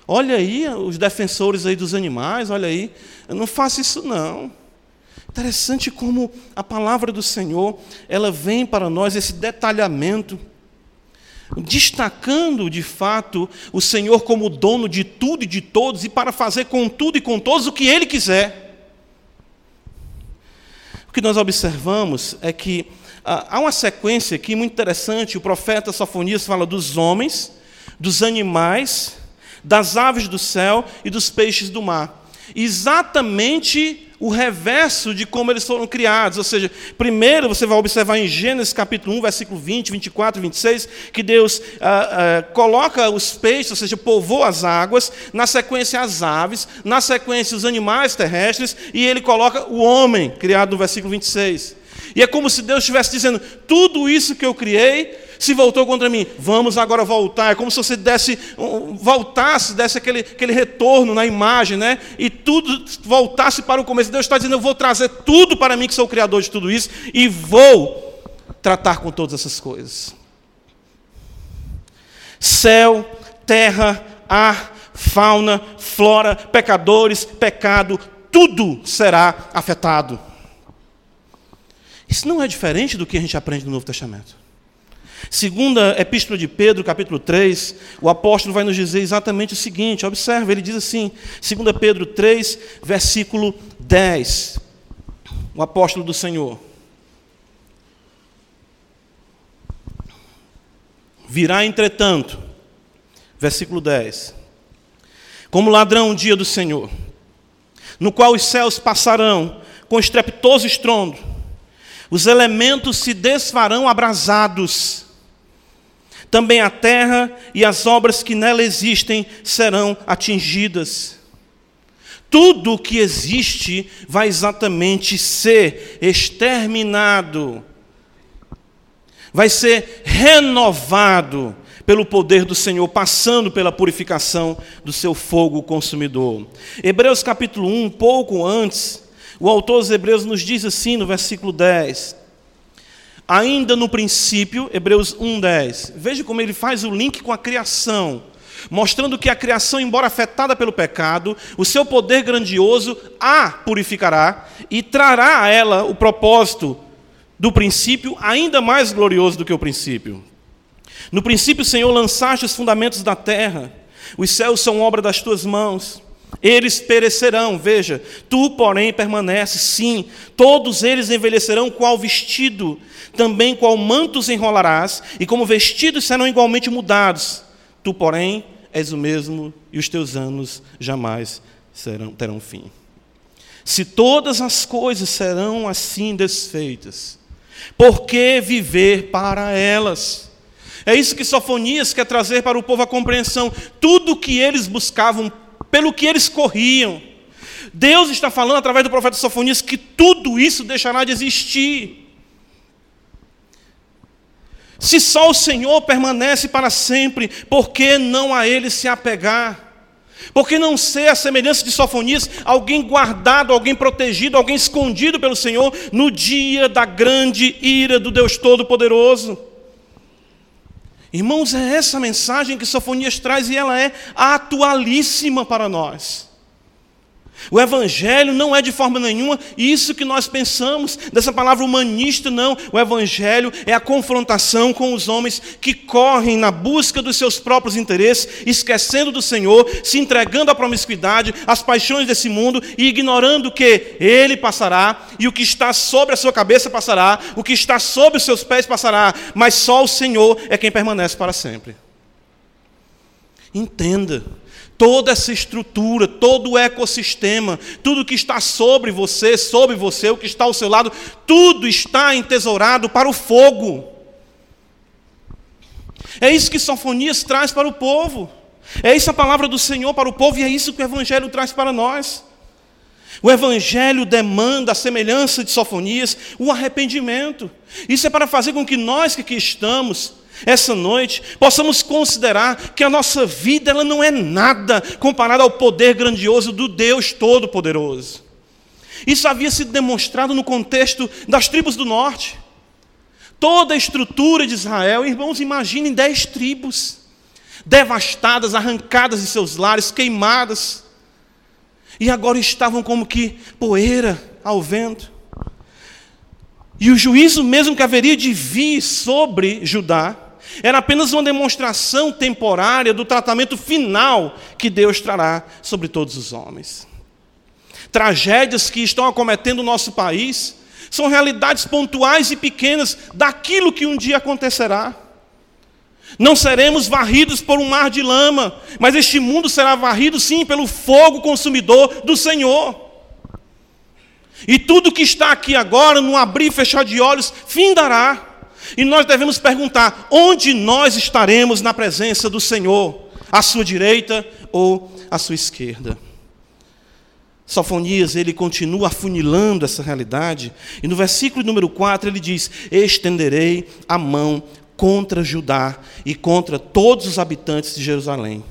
[0.06, 2.92] Olha aí os defensores aí dos animais, olha aí.
[3.28, 4.52] Eu não faço isso não.
[5.28, 7.78] Interessante como a palavra do Senhor,
[8.08, 10.38] ela vem para nós esse detalhamento,
[11.56, 16.66] destacando de fato o Senhor como dono de tudo e de todos e para fazer
[16.66, 18.63] com tudo e com todos o que ele quiser
[21.14, 22.86] que nós observamos é que
[23.24, 25.38] ah, há uma sequência aqui muito interessante.
[25.38, 27.52] O profeta Sofonias fala dos homens,
[28.00, 29.16] dos animais,
[29.62, 32.26] das aves do céu e dos peixes do mar.
[32.54, 36.38] Exatamente o reverso de como eles foram criados.
[36.38, 40.88] Ou seja, primeiro você vai observar em Gênesis capítulo 1, versículo 20, 24 e 26,
[41.12, 42.08] que Deus ah,
[42.38, 47.54] ah, coloca os peixes, ou seja, povoa as águas, na sequência as aves, na sequência
[47.54, 51.76] os animais terrestres, e ele coloca o homem, criado no versículo 26.
[52.16, 56.08] E é como se Deus estivesse dizendo: tudo isso que eu criei se voltou contra
[56.08, 57.52] mim, vamos agora voltar.
[57.52, 58.38] É como se você desse,
[59.00, 61.98] voltasse, desse aquele, aquele retorno na imagem, né?
[62.18, 64.10] E tudo voltasse para o começo.
[64.10, 66.70] Deus está dizendo: eu vou trazer tudo para mim, que sou o Criador de tudo
[66.70, 68.22] isso, e vou
[68.62, 70.14] tratar com todas essas coisas.
[72.38, 73.08] Céu,
[73.46, 77.98] terra, ar, fauna, flora, pecadores, pecado,
[78.30, 80.18] tudo será afetado.
[82.08, 84.43] Isso não é diferente do que a gente aprende no Novo Testamento.
[85.30, 90.52] Segunda Epístola de Pedro, capítulo 3, o apóstolo vai nos dizer exatamente o seguinte, observe,
[90.52, 91.10] ele diz assim,
[91.40, 94.58] 2 Pedro 3, versículo 10,
[95.54, 96.58] o apóstolo do Senhor.
[101.28, 102.38] Virá, entretanto,
[103.38, 104.34] versículo 10,
[105.50, 106.90] como ladrão um dia do Senhor,
[107.98, 111.18] no qual os céus passarão com estrepitoso estrondo,
[112.10, 115.04] os elementos se desfarão abrasados,
[116.34, 121.20] também a terra e as obras que nela existem serão atingidas.
[122.28, 127.62] Tudo o que existe vai exatamente ser exterminado,
[129.32, 131.54] vai ser renovado
[131.86, 136.48] pelo poder do Senhor, passando pela purificação do seu fogo consumidor.
[136.82, 139.04] Hebreus capítulo 1, pouco antes,
[139.38, 142.23] o autor dos Hebreus nos diz assim no versículo 10:
[143.26, 145.92] Ainda no princípio, Hebreus 1:10.
[145.96, 148.22] Veja como ele faz o link com a criação,
[148.70, 154.82] mostrando que a criação, embora afetada pelo pecado, o seu poder grandioso a purificará e
[154.82, 156.78] trará a ela o propósito
[157.38, 160.22] do princípio ainda mais glorioso do que o princípio.
[161.10, 163.72] No princípio, Senhor, lançaste os fundamentos da terra.
[164.18, 166.02] Os céus são obra das tuas mãos.
[166.42, 172.78] Eles perecerão, veja, tu, porém, permaneces, sim, todos eles envelhecerão qual vestido,
[173.16, 177.42] também qual mantos enrolarás, e como vestidos serão igualmente mudados.
[177.82, 181.40] Tu, porém, és o mesmo, e os teus anos jamais
[181.72, 182.70] serão, terão fim.
[183.64, 187.18] Se todas as coisas serão assim desfeitas,
[187.78, 190.30] por que viver para elas?
[190.86, 193.50] É isso que Sofonias quer trazer para o povo a compreensão.
[193.80, 195.32] Tudo que eles buscavam
[195.74, 197.02] pelo que eles corriam.
[197.72, 202.14] Deus está falando através do profeta Sofonias que tudo isso deixará de existir.
[204.78, 209.74] Se só o Senhor permanece para sempre, por que não a Ele se apegar?
[210.32, 215.34] Por que não ser a semelhança de Sofonias, alguém guardado, alguém protegido, alguém escondido pelo
[215.34, 219.53] Senhor no dia da grande ira do Deus Todo-Poderoso?
[221.14, 226.28] Irmãos, é essa mensagem que Sofonias traz e ela é atualíssima para nós.
[227.50, 232.56] O Evangelho não é de forma nenhuma isso que nós pensamos, dessa palavra humanista, não.
[232.72, 237.76] O Evangelho é a confrontação com os homens que correm na busca dos seus próprios
[237.76, 243.96] interesses, esquecendo do Senhor, se entregando à promiscuidade, às paixões desse mundo e ignorando que
[244.00, 248.16] Ele passará e o que está sobre a sua cabeça passará, o que está sobre
[248.16, 251.76] os seus pés passará, mas só o Senhor é quem permanece para sempre.
[253.52, 254.24] Entenda
[254.76, 260.26] toda essa estrutura, todo o ecossistema, tudo que está sobre você, sobre você, o que
[260.26, 260.92] está ao seu lado,
[261.26, 263.88] tudo está entesourado para o fogo.
[266.20, 268.30] É isso que Sofonias traz para o povo.
[268.82, 271.28] É isso a palavra do Senhor para o povo e é isso que o Evangelho
[271.28, 272.24] traz para nós.
[273.22, 277.50] O Evangelho demanda a semelhança de Sofonias, o arrependimento.
[277.88, 282.82] Isso é para fazer com que nós que aqui estamos, essa noite, possamos considerar que
[282.82, 288.24] a nossa vida ela não é nada comparada ao poder grandioso do Deus Todo-Poderoso.
[289.06, 292.38] Isso havia sido demonstrado no contexto das tribos do norte.
[293.38, 296.98] Toda a estrutura de Israel, irmãos, imaginem dez tribos,
[297.64, 300.84] devastadas, arrancadas de seus lares, queimadas,
[302.00, 305.12] e agora estavam como que poeira ao vento.
[306.80, 310.16] E o juízo mesmo que haveria de vir sobre Judá,
[310.62, 316.86] era apenas uma demonstração temporária do tratamento final que Deus trará sobre todos os homens.
[317.90, 320.56] Tragédias que estão acometendo o nosso país
[320.90, 324.94] são realidades pontuais e pequenas daquilo que um dia acontecerá.
[326.18, 330.66] Não seremos varridos por um mar de lama, mas este mundo será varrido sim pelo
[330.66, 332.84] fogo consumidor do Senhor.
[334.46, 338.33] E tudo que está aqui agora, no abrir e fechar de olhos, findará.
[338.76, 343.02] E nós devemos perguntar: onde nós estaremos na presença do Senhor?
[343.30, 345.98] À sua direita ou à sua esquerda?
[347.46, 350.52] Sofonias, ele continua afunilando essa realidade,
[350.82, 354.42] e no versículo número 4 ele diz: Estenderei a mão
[354.76, 358.42] contra Judá e contra todos os habitantes de Jerusalém.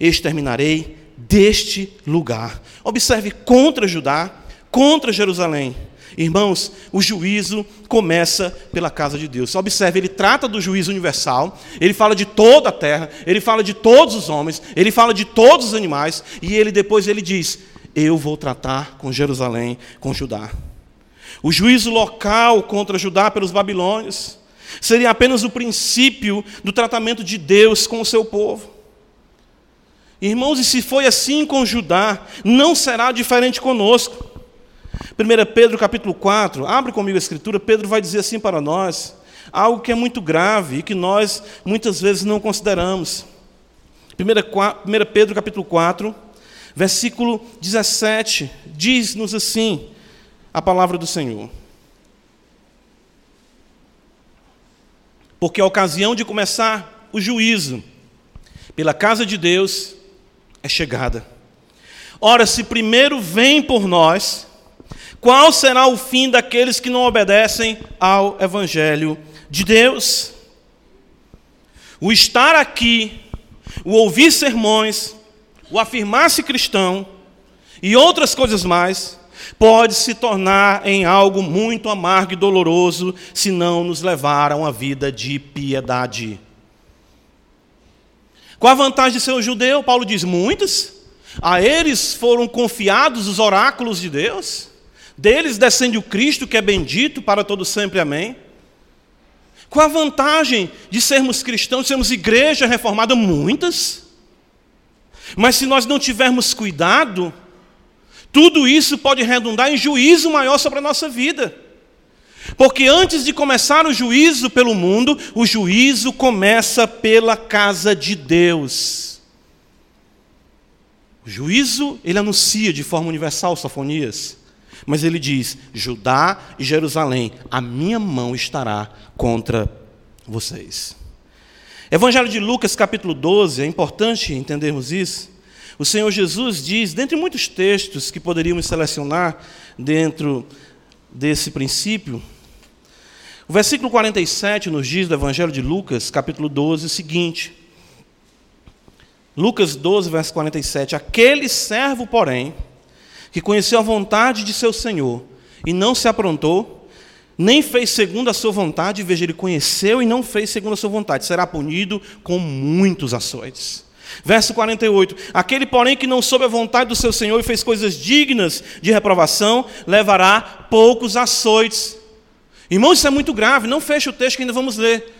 [0.00, 2.62] Exterminarei deste lugar.
[2.82, 4.30] Observe contra Judá,
[4.70, 5.76] contra Jerusalém.
[6.16, 9.54] Irmãos, o juízo começa pela casa de Deus.
[9.54, 13.74] Observe, ele trata do juízo universal, ele fala de toda a terra, ele fala de
[13.74, 17.60] todos os homens, ele fala de todos os animais, e ele depois ele diz:
[17.94, 20.50] Eu vou tratar com Jerusalém, com Judá.
[21.42, 24.38] O juízo local contra Judá pelos babilônios
[24.80, 28.70] seria apenas o princípio do tratamento de Deus com o seu povo.
[30.20, 34.29] Irmãos, e se foi assim com Judá, não será diferente conosco.
[35.18, 39.16] 1 Pedro capítulo 4, abre comigo a escritura, Pedro vai dizer assim para nós,
[39.50, 43.24] algo que é muito grave e que nós muitas vezes não consideramos.
[44.18, 46.14] 1 Pedro capítulo 4,
[46.74, 49.88] versículo 17, diz-nos assim
[50.52, 51.48] a palavra do Senhor.
[55.38, 57.82] Porque a ocasião de começar o juízo
[58.76, 59.94] pela casa de Deus
[60.62, 61.26] é chegada.
[62.20, 64.46] Ora, se primeiro vem por nós,
[65.20, 69.18] qual será o fim daqueles que não obedecem ao Evangelho
[69.50, 70.32] de Deus?
[72.00, 73.20] O estar aqui,
[73.84, 75.14] o ouvir sermões,
[75.70, 77.06] o afirmar-se cristão
[77.82, 79.18] e outras coisas mais,
[79.58, 84.72] pode se tornar em algo muito amargo e doloroso se não nos levar a uma
[84.72, 86.40] vida de piedade.
[88.58, 89.82] Qual a vantagem de ser um judeu?
[89.82, 91.00] Paulo diz: muitas.
[91.40, 94.69] A eles foram confiados os oráculos de Deus.
[95.20, 98.00] Deles descende o Cristo que é bendito para todo sempre.
[98.00, 98.34] Amém.
[99.68, 103.14] Qual a vantagem de sermos cristãos, de sermos igreja reformada?
[103.14, 104.04] Muitas.
[105.36, 107.34] Mas se nós não tivermos cuidado,
[108.32, 111.54] tudo isso pode redundar em juízo maior sobre a nossa vida.
[112.56, 119.20] Porque antes de começar o juízo pelo mundo, o juízo começa pela casa de Deus.
[121.26, 124.39] O juízo, ele anuncia de forma universal, Sofonias,
[124.86, 129.70] mas ele diz: Judá e Jerusalém, a minha mão estará contra
[130.26, 130.96] vocês.
[131.90, 135.28] Evangelho de Lucas, capítulo 12, é importante entendermos isso.
[135.78, 139.42] O Senhor Jesus diz, dentre muitos textos que poderíamos selecionar
[139.78, 140.46] dentro
[141.10, 142.22] desse princípio,
[143.48, 147.52] o versículo 47 nos diz do Evangelho de Lucas, capítulo 12, o seguinte:
[149.36, 152.54] Lucas 12, verso 47: Aquele servo, porém,
[153.32, 155.22] que conheceu a vontade de seu senhor
[155.66, 156.88] e não se aprontou,
[157.36, 160.90] nem fez segundo a sua vontade, veja, ele conheceu e não fez segundo a sua
[160.90, 163.84] vontade, será punido com muitos açoites.
[164.24, 167.94] Verso 48: Aquele, porém, que não soube a vontade do seu Senhor e fez coisas
[167.94, 171.96] dignas de reprovação, levará poucos açoites.
[172.70, 175.14] Irmãos, isso é muito grave, não feche o texto que ainda vamos ler.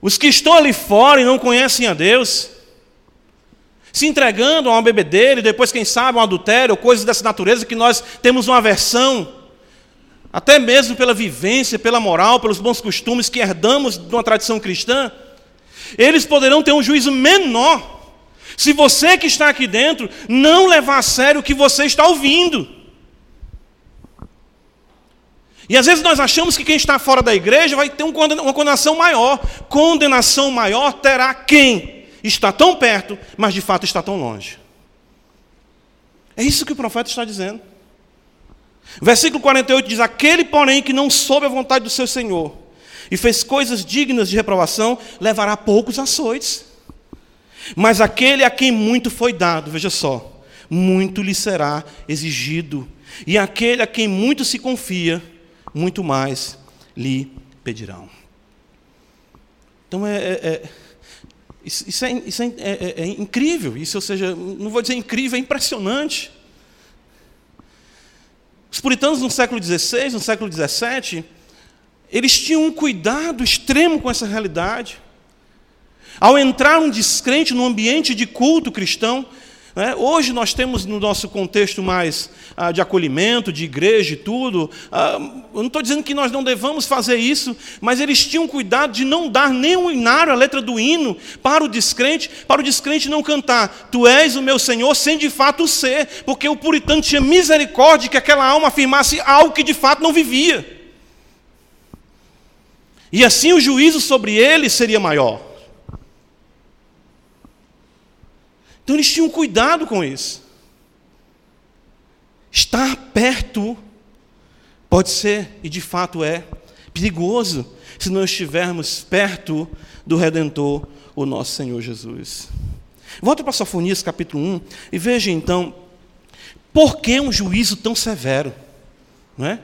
[0.00, 2.50] Os que estão ali fora e não conhecem a Deus,
[3.96, 7.64] se entregando a uma bebedeira e depois, quem sabe, um adultério ou coisas dessa natureza
[7.64, 9.26] que nós temos uma aversão,
[10.30, 15.10] até mesmo pela vivência, pela moral, pelos bons costumes que herdamos de uma tradição cristã,
[15.96, 18.12] eles poderão ter um juízo menor
[18.54, 22.68] se você que está aqui dentro não levar a sério o que você está ouvindo.
[25.70, 28.12] E às vezes nós achamos que quem está fora da igreja vai ter uma
[28.52, 29.38] condenação maior.
[29.70, 31.95] Condenação maior terá quem
[32.28, 34.58] está tão perto, mas de fato está tão longe.
[36.36, 37.60] É isso que o profeta está dizendo.
[39.00, 42.56] Versículo 48 diz: Aquele, porém, que não soube a vontade do seu Senhor
[43.10, 46.64] e fez coisas dignas de reprovação, levará poucos açoites.
[47.74, 52.88] Mas aquele a quem muito foi dado, veja só, muito lhe será exigido.
[53.26, 55.22] E aquele a quem muito se confia,
[55.74, 56.58] muito mais
[56.96, 57.32] lhe
[57.64, 58.08] pedirão.
[59.88, 60.62] Então é, é, é
[61.66, 63.76] isso, é, isso é, é, é, incrível.
[63.76, 66.30] Isso, ou seja, não vou dizer incrível, é impressionante.
[68.70, 71.24] Os puritanos no século XVI, no século XVII,
[72.12, 75.00] eles tinham um cuidado extremo com essa realidade.
[76.20, 79.26] Ao entrar um descrente no ambiente de culto cristão,
[79.76, 79.94] Né?
[79.94, 85.18] Hoje nós temos no nosso contexto mais ah, de acolhimento, de igreja e tudo, ah,
[85.52, 89.04] eu não estou dizendo que nós não devamos fazer isso, mas eles tinham cuidado de
[89.04, 93.10] não dar nem um inário, a letra do hino, para o descrente, para o descrente
[93.10, 97.20] não cantar, Tu és o meu Senhor, sem de fato ser, porque o puritano tinha
[97.20, 100.66] misericórdia que aquela alma afirmasse algo que de fato não vivia.
[103.12, 105.45] E assim o juízo sobre ele seria maior.
[108.86, 110.44] Então eles tinham cuidado com isso.
[112.52, 113.76] Estar perto
[114.88, 116.44] pode ser, e de fato é,
[116.94, 117.66] perigoso
[117.98, 119.68] se não estivermos perto
[120.06, 122.48] do Redentor, o nosso Senhor Jesus.
[123.20, 124.60] Volta para Sofonias capítulo 1
[124.92, 125.74] e veja então
[126.72, 128.54] por que um juízo tão severo,
[129.36, 129.58] não é?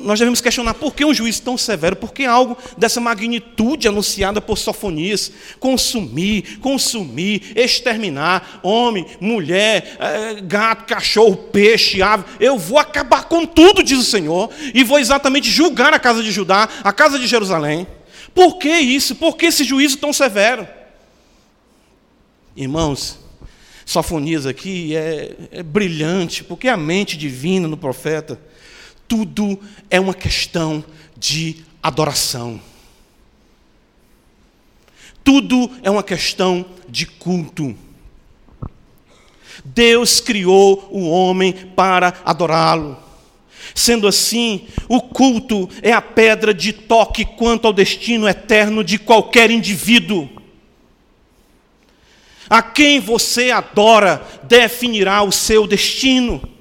[0.00, 4.40] Nós devemos questionar por que um juízo tão severo, por que algo dessa magnitude anunciada
[4.40, 13.24] por Sofonias, consumir, consumir, exterminar, homem, mulher, eh, gato, cachorro, peixe, ave, eu vou acabar
[13.24, 17.18] com tudo, diz o Senhor, e vou exatamente julgar a casa de Judá, a casa
[17.18, 17.88] de Jerusalém.
[18.32, 19.16] Por que isso?
[19.16, 20.66] Por que esse juízo tão severo?
[22.56, 23.18] Irmãos,
[23.84, 28.40] Sofonias aqui é, é brilhante, porque a mente divina no profeta
[29.08, 29.58] tudo
[29.90, 30.84] é uma questão
[31.16, 32.60] de adoração.
[35.22, 37.74] Tudo é uma questão de culto.
[39.64, 42.98] Deus criou o homem para adorá-lo.
[43.74, 49.50] Sendo assim, o culto é a pedra de toque quanto ao destino eterno de qualquer
[49.50, 50.28] indivíduo.
[52.48, 56.53] A quem você adora definirá o seu destino.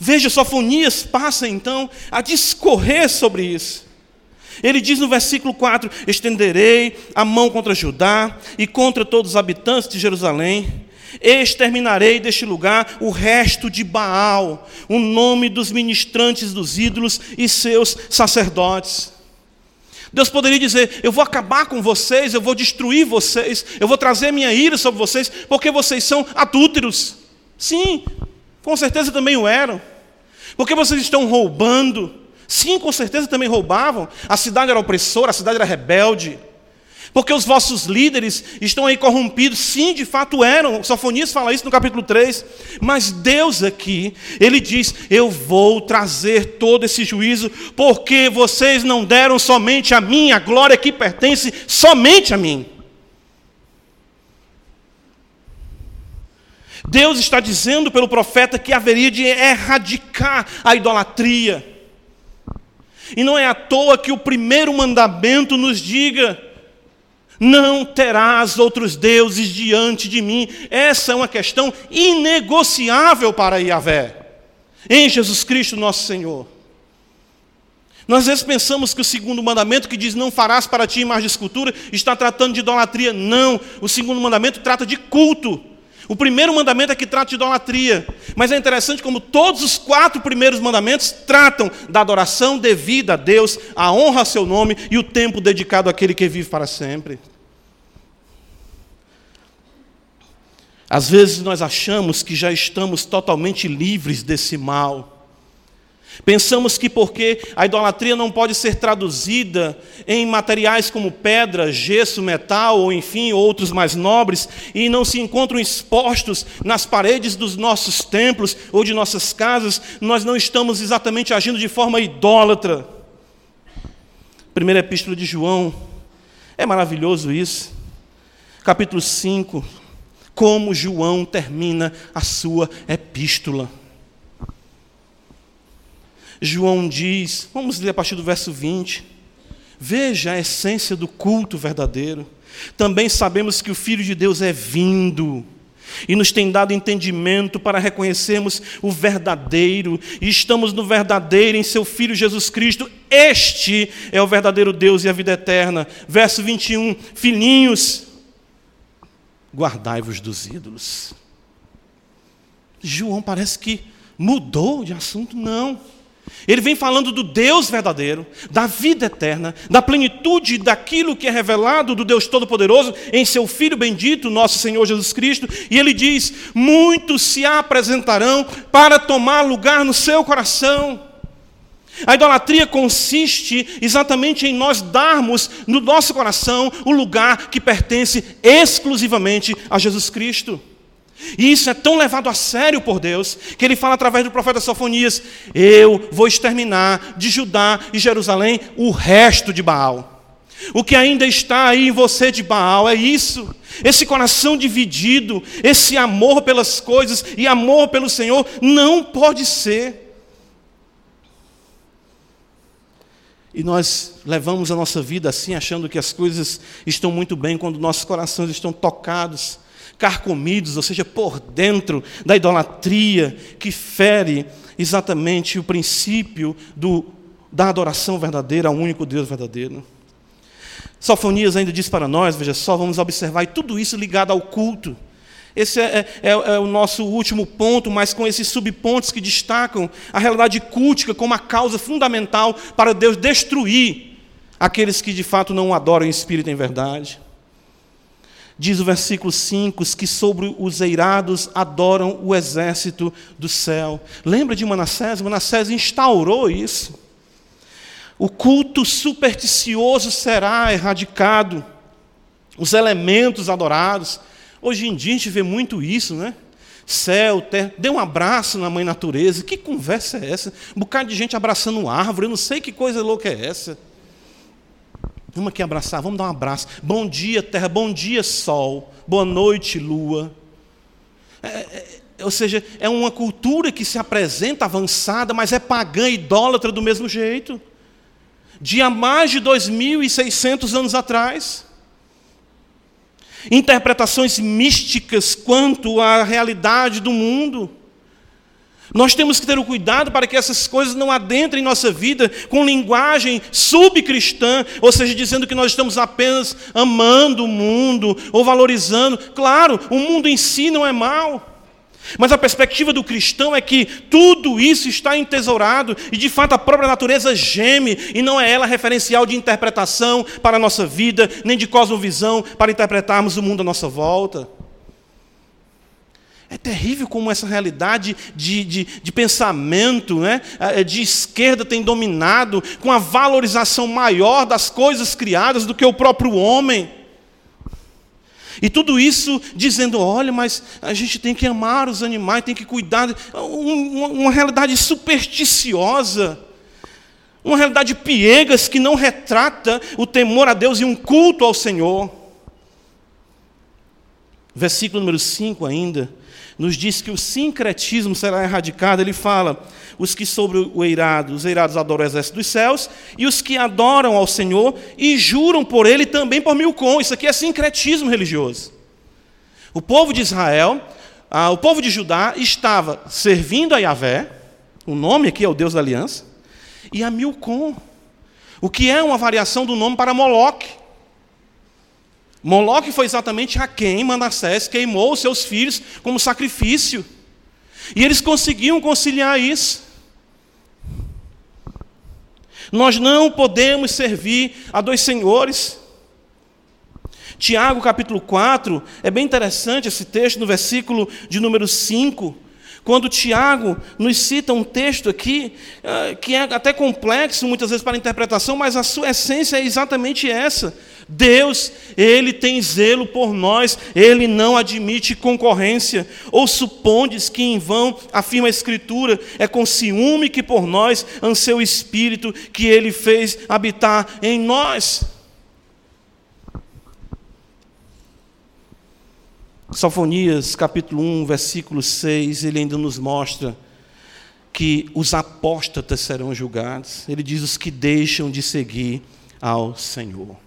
[0.00, 3.86] Veja, Sofonias passa então a discorrer sobre isso.
[4.62, 9.88] Ele diz no versículo 4: Estenderei a mão contra Judá e contra todos os habitantes
[9.88, 10.86] de Jerusalém,
[11.20, 17.96] exterminarei deste lugar o resto de Baal, o nome dos ministrantes dos ídolos e seus
[18.10, 19.12] sacerdotes.
[20.12, 24.32] Deus poderia dizer: Eu vou acabar com vocês, eu vou destruir vocês, eu vou trazer
[24.32, 27.16] minha ira sobre vocês, porque vocês são adúlteros.
[27.58, 28.04] Sim,
[28.66, 29.80] com certeza também o eram.
[30.56, 32.12] Porque vocês estão roubando.
[32.48, 34.08] Sim, com certeza também roubavam.
[34.28, 36.36] A cidade era opressora, a cidade era rebelde.
[37.12, 39.60] Porque os vossos líderes estão aí corrompidos.
[39.60, 40.80] Sim, de fato eram.
[40.80, 42.44] O Sofonias fala isso no capítulo 3.
[42.80, 49.38] Mas Deus aqui, ele diz: Eu vou trazer todo esse juízo, porque vocês não deram
[49.38, 52.66] somente a mim a glória que pertence somente a mim.
[56.88, 61.64] Deus está dizendo pelo profeta que haveria de erradicar a idolatria.
[63.16, 66.40] E não é à toa que o primeiro mandamento nos diga:
[67.38, 70.48] não terás outros deuses diante de mim.
[70.70, 74.16] Essa é uma questão inegociável para Yahvé,
[74.88, 76.46] em Jesus Cristo nosso Senhor.
[78.08, 81.22] Nós às vezes pensamos que o segundo mandamento, que diz não farás para ti imagem
[81.22, 83.12] de escultura, está tratando de idolatria.
[83.12, 85.75] Não, o segundo mandamento trata de culto.
[86.08, 90.20] O primeiro mandamento é que trata de idolatria, mas é interessante como todos os quatro
[90.20, 95.02] primeiros mandamentos tratam da adoração devida a Deus, a honra a seu nome e o
[95.02, 97.18] tempo dedicado àquele que vive para sempre.
[100.88, 105.15] Às vezes nós achamos que já estamos totalmente livres desse mal.
[106.24, 112.80] Pensamos que porque a idolatria não pode ser traduzida em materiais como pedra, gesso, metal,
[112.80, 118.56] ou enfim, outros mais nobres, e não se encontram expostos nas paredes dos nossos templos
[118.72, 122.86] ou de nossas casas, nós não estamos exatamente agindo de forma idólatra.
[124.54, 125.74] Primeira epístola de João,
[126.56, 127.72] é maravilhoso isso.
[128.64, 129.64] Capítulo 5,
[130.34, 133.70] como João termina a sua epístola.
[136.40, 139.04] João diz, vamos ler a partir do verso 20.
[139.78, 142.26] Veja a essência do culto verdadeiro.
[142.76, 145.44] Também sabemos que o Filho de Deus é vindo
[146.08, 151.84] e nos tem dado entendimento para reconhecermos o verdadeiro, e estamos no verdadeiro em seu
[151.84, 152.90] Filho Jesus Cristo.
[153.10, 155.86] Este é o verdadeiro Deus e a vida eterna.
[156.08, 158.06] Verso 21, filhinhos,
[159.54, 161.14] guardai-vos dos ídolos.
[162.82, 163.80] João parece que
[164.18, 165.80] mudou de assunto, não.
[166.46, 171.94] Ele vem falando do Deus verdadeiro, da vida eterna, da plenitude daquilo que é revelado
[171.94, 175.48] do Deus Todo-Poderoso em seu Filho bendito, nosso Senhor Jesus Cristo.
[175.70, 181.00] E ele diz: Muitos se apresentarão para tomar lugar no seu coração.
[182.06, 189.56] A idolatria consiste exatamente em nós darmos no nosso coração o lugar que pertence exclusivamente
[189.70, 190.60] a Jesus Cristo.
[191.38, 194.60] E isso é tão levado a sério por Deus, que ele fala através do profeta
[194.60, 195.22] Sofonias:
[195.54, 200.12] Eu vou exterminar de Judá e Jerusalém o resto de Baal.
[200.72, 203.54] O que ainda está aí em você de Baal é isso,
[203.84, 210.06] esse coração dividido, esse amor pelas coisas e amor pelo Senhor, não pode ser.
[213.52, 217.78] E nós levamos a nossa vida assim, achando que as coisas estão muito bem, quando
[217.78, 219.58] nossos corações estão tocados,
[219.98, 224.46] carcomidos, ou seja, por dentro da idolatria que fere
[224.78, 227.06] exatamente o princípio do,
[227.50, 229.84] da adoração verdadeira ao único Deus verdadeiro.
[231.00, 234.96] Sofonias ainda diz para nós, veja só, vamos observar, e tudo isso ligado ao culto.
[235.54, 240.18] Esse é, é, é, o nosso último ponto, mas com esses subpontos que destacam a
[240.18, 244.18] realidade cultica como a causa fundamental para Deus destruir
[244.60, 247.18] aqueles que de fato não adoram em espírito e em verdade.
[248.58, 254.00] Diz o versículo 5 que sobre os eirados adoram o exército do céu.
[254.24, 255.20] Lembra de Manassés?
[255.20, 256.94] Manassés instaurou isso.
[258.18, 261.64] O culto supersticioso será erradicado.
[262.56, 264.20] Os elementos adorados,
[264.66, 266.34] Hoje em dia a gente vê muito isso, né?
[266.84, 269.44] Céu, terra, dê um abraço na mãe natureza.
[269.44, 270.52] Que conversa é essa?
[270.76, 273.78] Um bocado de gente abraçando árvore, eu não sei que coisa louca é essa.
[275.36, 276.66] Vamos aqui abraçar, vamos dar um abraço.
[276.82, 278.90] Bom dia, terra, bom dia, sol.
[279.06, 280.34] Boa noite, lua.
[281.42, 286.72] É, é, ou seja, é uma cultura que se apresenta avançada, mas é pagã, idólatra
[286.72, 287.60] do mesmo jeito.
[288.58, 291.66] De há mais de 2.600 anos atrás
[293.50, 297.70] interpretações místicas quanto à realidade do mundo.
[298.96, 302.30] Nós temos que ter o cuidado para que essas coisas não adentrem em nossa vida
[302.48, 309.18] com linguagem subcristã, ou seja, dizendo que nós estamos apenas amando o mundo ou valorizando.
[309.34, 311.54] Claro, o mundo em si não é mal.
[312.18, 316.58] Mas a perspectiva do cristão é que tudo isso está entesourado e de fato a
[316.58, 321.58] própria natureza geme e não é ela referencial de interpretação para a nossa vida, nem
[321.58, 324.55] de cosmovisão para interpretarmos o mundo à nossa volta.
[326.48, 332.62] É terrível como essa realidade de, de, de pensamento né, eh, de esquerda tem dominado
[332.80, 336.88] com a valorização maior das coisas criadas do que o próprio homem.
[338.62, 342.64] E tudo isso dizendo: olha, mas a gente tem que amar os animais, tem que
[342.64, 343.08] cuidar.
[343.34, 346.38] Uma, uma realidade supersticiosa,
[347.42, 352.08] uma realidade piegas que não retrata o temor a Deus e um culto ao Senhor.
[354.54, 356.08] Versículo número 5 ainda
[356.58, 359.02] nos diz que o sincretismo será erradicado.
[359.02, 359.62] Ele fala:
[359.98, 362.88] os que sobre o eirado, os eirados adoram o exército dos céus,
[363.18, 367.00] e os que adoram ao Senhor e juram por ele também por Milcom.
[367.00, 368.72] Isso aqui é sincretismo religioso.
[369.74, 370.80] O povo de Israel,
[371.30, 374.30] ah, o povo de Judá estava servindo a Yahvé,
[374.86, 376.24] o nome aqui é o Deus da aliança,
[376.92, 377.76] e a Milcom,
[378.60, 380.68] o que é uma variação do nome para Moloque.
[382.46, 387.04] Moloque foi exatamente a quem Manassés queimou os seus filhos como sacrifício.
[387.96, 389.82] E eles conseguiam conciliar isso.
[392.70, 395.76] Nós não podemos servir a dois senhores.
[397.36, 402.32] Tiago capítulo 4, é bem interessante esse texto no versículo de número 5,
[402.84, 407.94] quando Tiago nos cita um texto aqui, ah, que é até complexo muitas vezes para
[407.94, 410.72] a interpretação, mas a sua essência é exatamente essa.
[411.08, 416.06] Deus, Ele tem zelo por nós, Ele não admite concorrência.
[416.32, 421.56] Ou supondes que em vão, afirma a Escritura, é com ciúme que por nós anseia
[421.56, 425.04] o Espírito que Ele fez habitar em nós.
[429.72, 433.56] Sofonias capítulo 1, versículo 6, ele ainda nos mostra
[434.52, 437.06] que os apóstatas serão julgados.
[437.08, 439.02] Ele diz os que deixam de seguir
[439.40, 440.45] ao Senhor.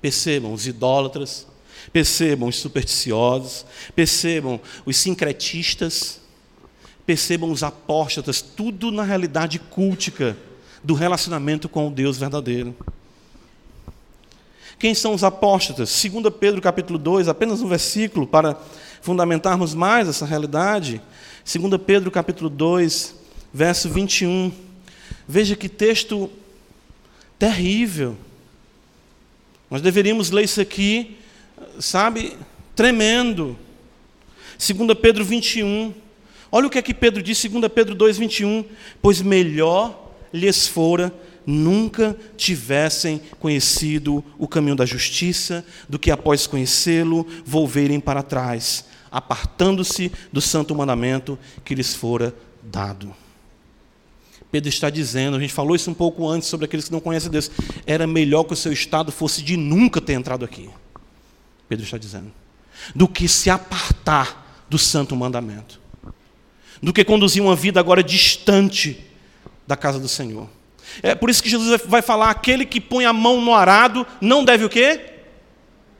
[0.00, 1.46] Percebam os idólatras,
[1.92, 6.20] percebam os supersticiosos, percebam os sincretistas,
[7.06, 10.36] percebam os apóstatas, tudo na realidade cultica
[10.82, 12.74] do relacionamento com o Deus verdadeiro.
[14.78, 16.02] Quem são os apóstatas?
[16.02, 18.58] 2 Pedro capítulo 2, apenas um versículo para
[19.00, 21.00] fundamentarmos mais essa realidade.
[21.44, 23.14] 2 Pedro capítulo 2,
[23.54, 24.52] verso 21.
[25.26, 26.30] Veja que texto
[27.38, 28.16] terrível.
[29.70, 31.16] Nós deveríamos ler isso aqui,
[31.78, 32.36] sabe,
[32.74, 33.58] tremendo.
[34.58, 35.92] 2 Pedro 21.
[36.50, 38.64] Olha o que é que Pedro diz, 2 Pedro 2, 21.
[39.02, 41.12] Pois melhor lhes fora
[41.44, 50.10] nunca tivessem conhecido o caminho da justiça, do que após conhecê-lo volverem para trás, apartando-se
[50.32, 53.14] do santo mandamento que lhes fora dado.
[54.50, 57.30] Pedro está dizendo, a gente falou isso um pouco antes sobre aqueles que não conhecem
[57.30, 57.50] Deus,
[57.86, 60.70] era melhor que o seu estado fosse de nunca ter entrado aqui.
[61.68, 62.32] Pedro está dizendo,
[62.94, 65.80] do que se apartar do santo mandamento,
[66.82, 69.04] do que conduzir uma vida agora distante
[69.66, 70.48] da casa do Senhor.
[71.02, 74.44] É por isso que Jesus vai falar: aquele que põe a mão no arado não
[74.44, 75.14] deve o quê?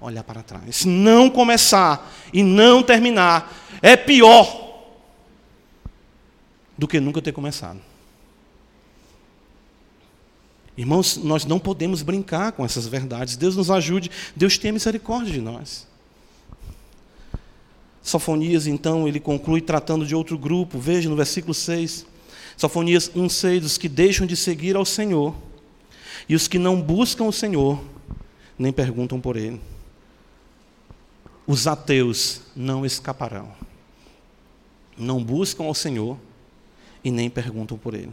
[0.00, 0.84] Olhar para trás.
[0.84, 4.64] Não começar e não terminar é pior
[6.76, 7.80] do que nunca ter começado.
[10.76, 13.36] Irmãos, nós não podemos brincar com essas verdades.
[13.36, 15.86] Deus nos ajude, Deus tenha misericórdia de nós.
[18.02, 20.78] Sofonias, então, ele conclui tratando de outro grupo.
[20.78, 22.06] Veja no versículo 6.
[22.56, 25.34] Sofonias 1,6: Os que deixam de seguir ao Senhor,
[26.28, 27.82] e os que não buscam o Senhor,
[28.58, 29.60] nem perguntam por Ele.
[31.46, 33.52] Os ateus não escaparão.
[34.96, 36.18] Não buscam ao Senhor
[37.02, 38.12] e nem perguntam por Ele.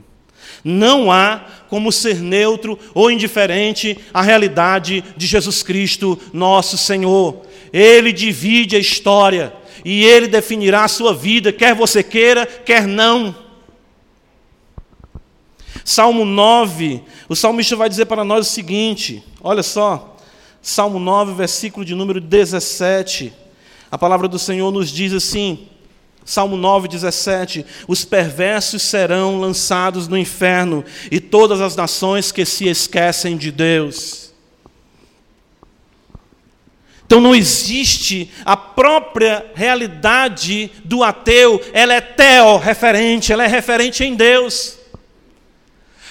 [0.64, 7.42] Não há como ser neutro ou indiferente à realidade de Jesus Cristo, nosso Senhor.
[7.72, 13.36] Ele divide a história e ele definirá a sua vida, quer você queira, quer não.
[15.84, 20.16] Salmo 9, o salmista vai dizer para nós o seguinte: olha só,
[20.62, 23.34] Salmo 9, versículo de número 17.
[23.92, 25.68] A palavra do Senhor nos diz assim:
[26.26, 32.68] Salmo 9, 17: Os perversos serão lançados no inferno, e todas as nações que se
[32.68, 34.24] esquecem de Deus.
[37.06, 44.16] Então não existe a própria realidade do ateu, ela é teo-referente, ela é referente em
[44.16, 44.80] Deus.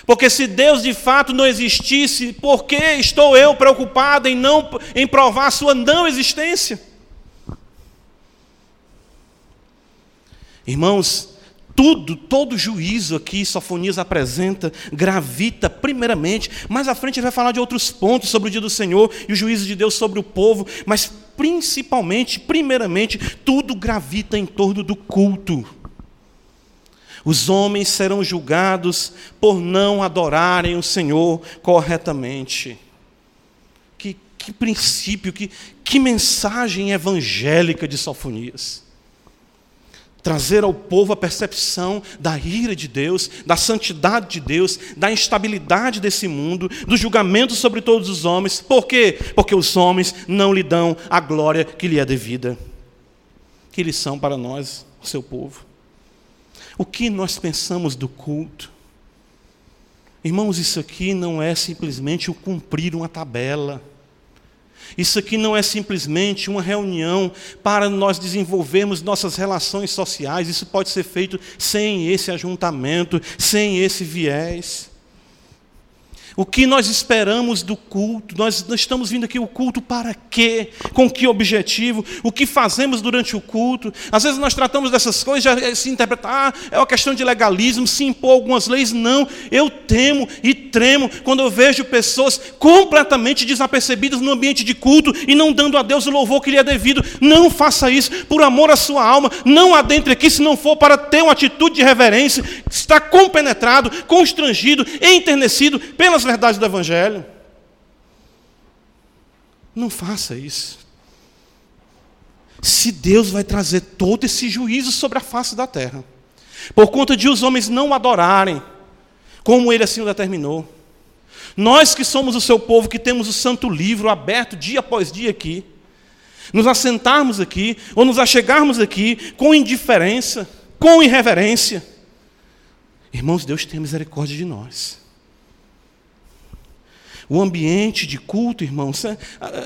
[0.06, 5.06] Porque se Deus de fato não existisse, por que estou eu preocupado em não em
[5.06, 6.91] provar sua não existência?
[10.66, 11.32] Irmãos,
[11.74, 17.60] tudo, todo juízo aqui, Sofonias apresenta, gravita primeiramente, mais à frente ele vai falar de
[17.60, 20.66] outros pontos sobre o dia do Senhor e o juízo de Deus sobre o povo,
[20.84, 25.64] mas principalmente, primeiramente, tudo gravita em torno do culto.
[27.24, 32.76] Os homens serão julgados por não adorarem o Senhor corretamente.
[33.96, 35.48] Que, que princípio, que,
[35.84, 38.81] que mensagem evangélica de Sofonias
[40.22, 46.00] trazer ao povo a percepção da ira de Deus, da santidade de Deus, da instabilidade
[46.00, 48.60] desse mundo, do julgamento sobre todos os homens.
[48.60, 49.18] Por quê?
[49.34, 52.56] Porque os homens não lhe dão a glória que lhe é devida.
[53.72, 55.64] Que lição para nós, o seu povo.
[56.78, 58.70] O que nós pensamos do culto?
[60.24, 63.82] Irmãos, isso aqui não é simplesmente o cumprir uma tabela.
[64.96, 67.32] Isso aqui não é simplesmente uma reunião
[67.62, 70.48] para nós desenvolvermos nossas relações sociais.
[70.48, 74.91] Isso pode ser feito sem esse ajuntamento, sem esse viés.
[76.36, 78.36] O que nós esperamos do culto?
[78.38, 80.70] Nós, estamos vindo aqui o culto para quê?
[80.92, 82.04] Com que objetivo?
[82.22, 83.92] O que fazemos durante o culto?
[84.10, 87.86] Às vezes nós tratamos dessas coisas, já se interpretar, ah, é uma questão de legalismo,
[87.86, 88.92] se impor algumas leis.
[88.92, 95.12] Não, eu temo e tremo quando eu vejo pessoas completamente desapercebidas no ambiente de culto
[95.26, 97.04] e não dando a Deus o louvor que lhe é devido.
[97.20, 99.30] Não faça isso, por amor à sua alma.
[99.44, 104.86] Não adentre aqui se não for para ter uma atitude de reverência, estar compenetrado, constrangido,
[105.00, 107.24] enternecido pelas as verdades do Evangelho.
[109.74, 110.78] Não faça isso.
[112.60, 116.04] Se Deus vai trazer todo esse juízo sobre a face da terra,
[116.74, 118.62] por conta de os homens não adorarem,
[119.42, 120.72] como Ele assim o determinou.
[121.56, 125.30] Nós que somos o seu povo, que temos o santo livro aberto dia após dia
[125.30, 125.64] aqui,
[126.52, 130.48] nos assentarmos aqui, ou nos achegarmos aqui com indiferença,
[130.78, 131.84] com irreverência.
[133.12, 135.01] Irmãos, Deus tem misericórdia de nós.
[137.32, 139.06] O ambiente de culto, irmãos,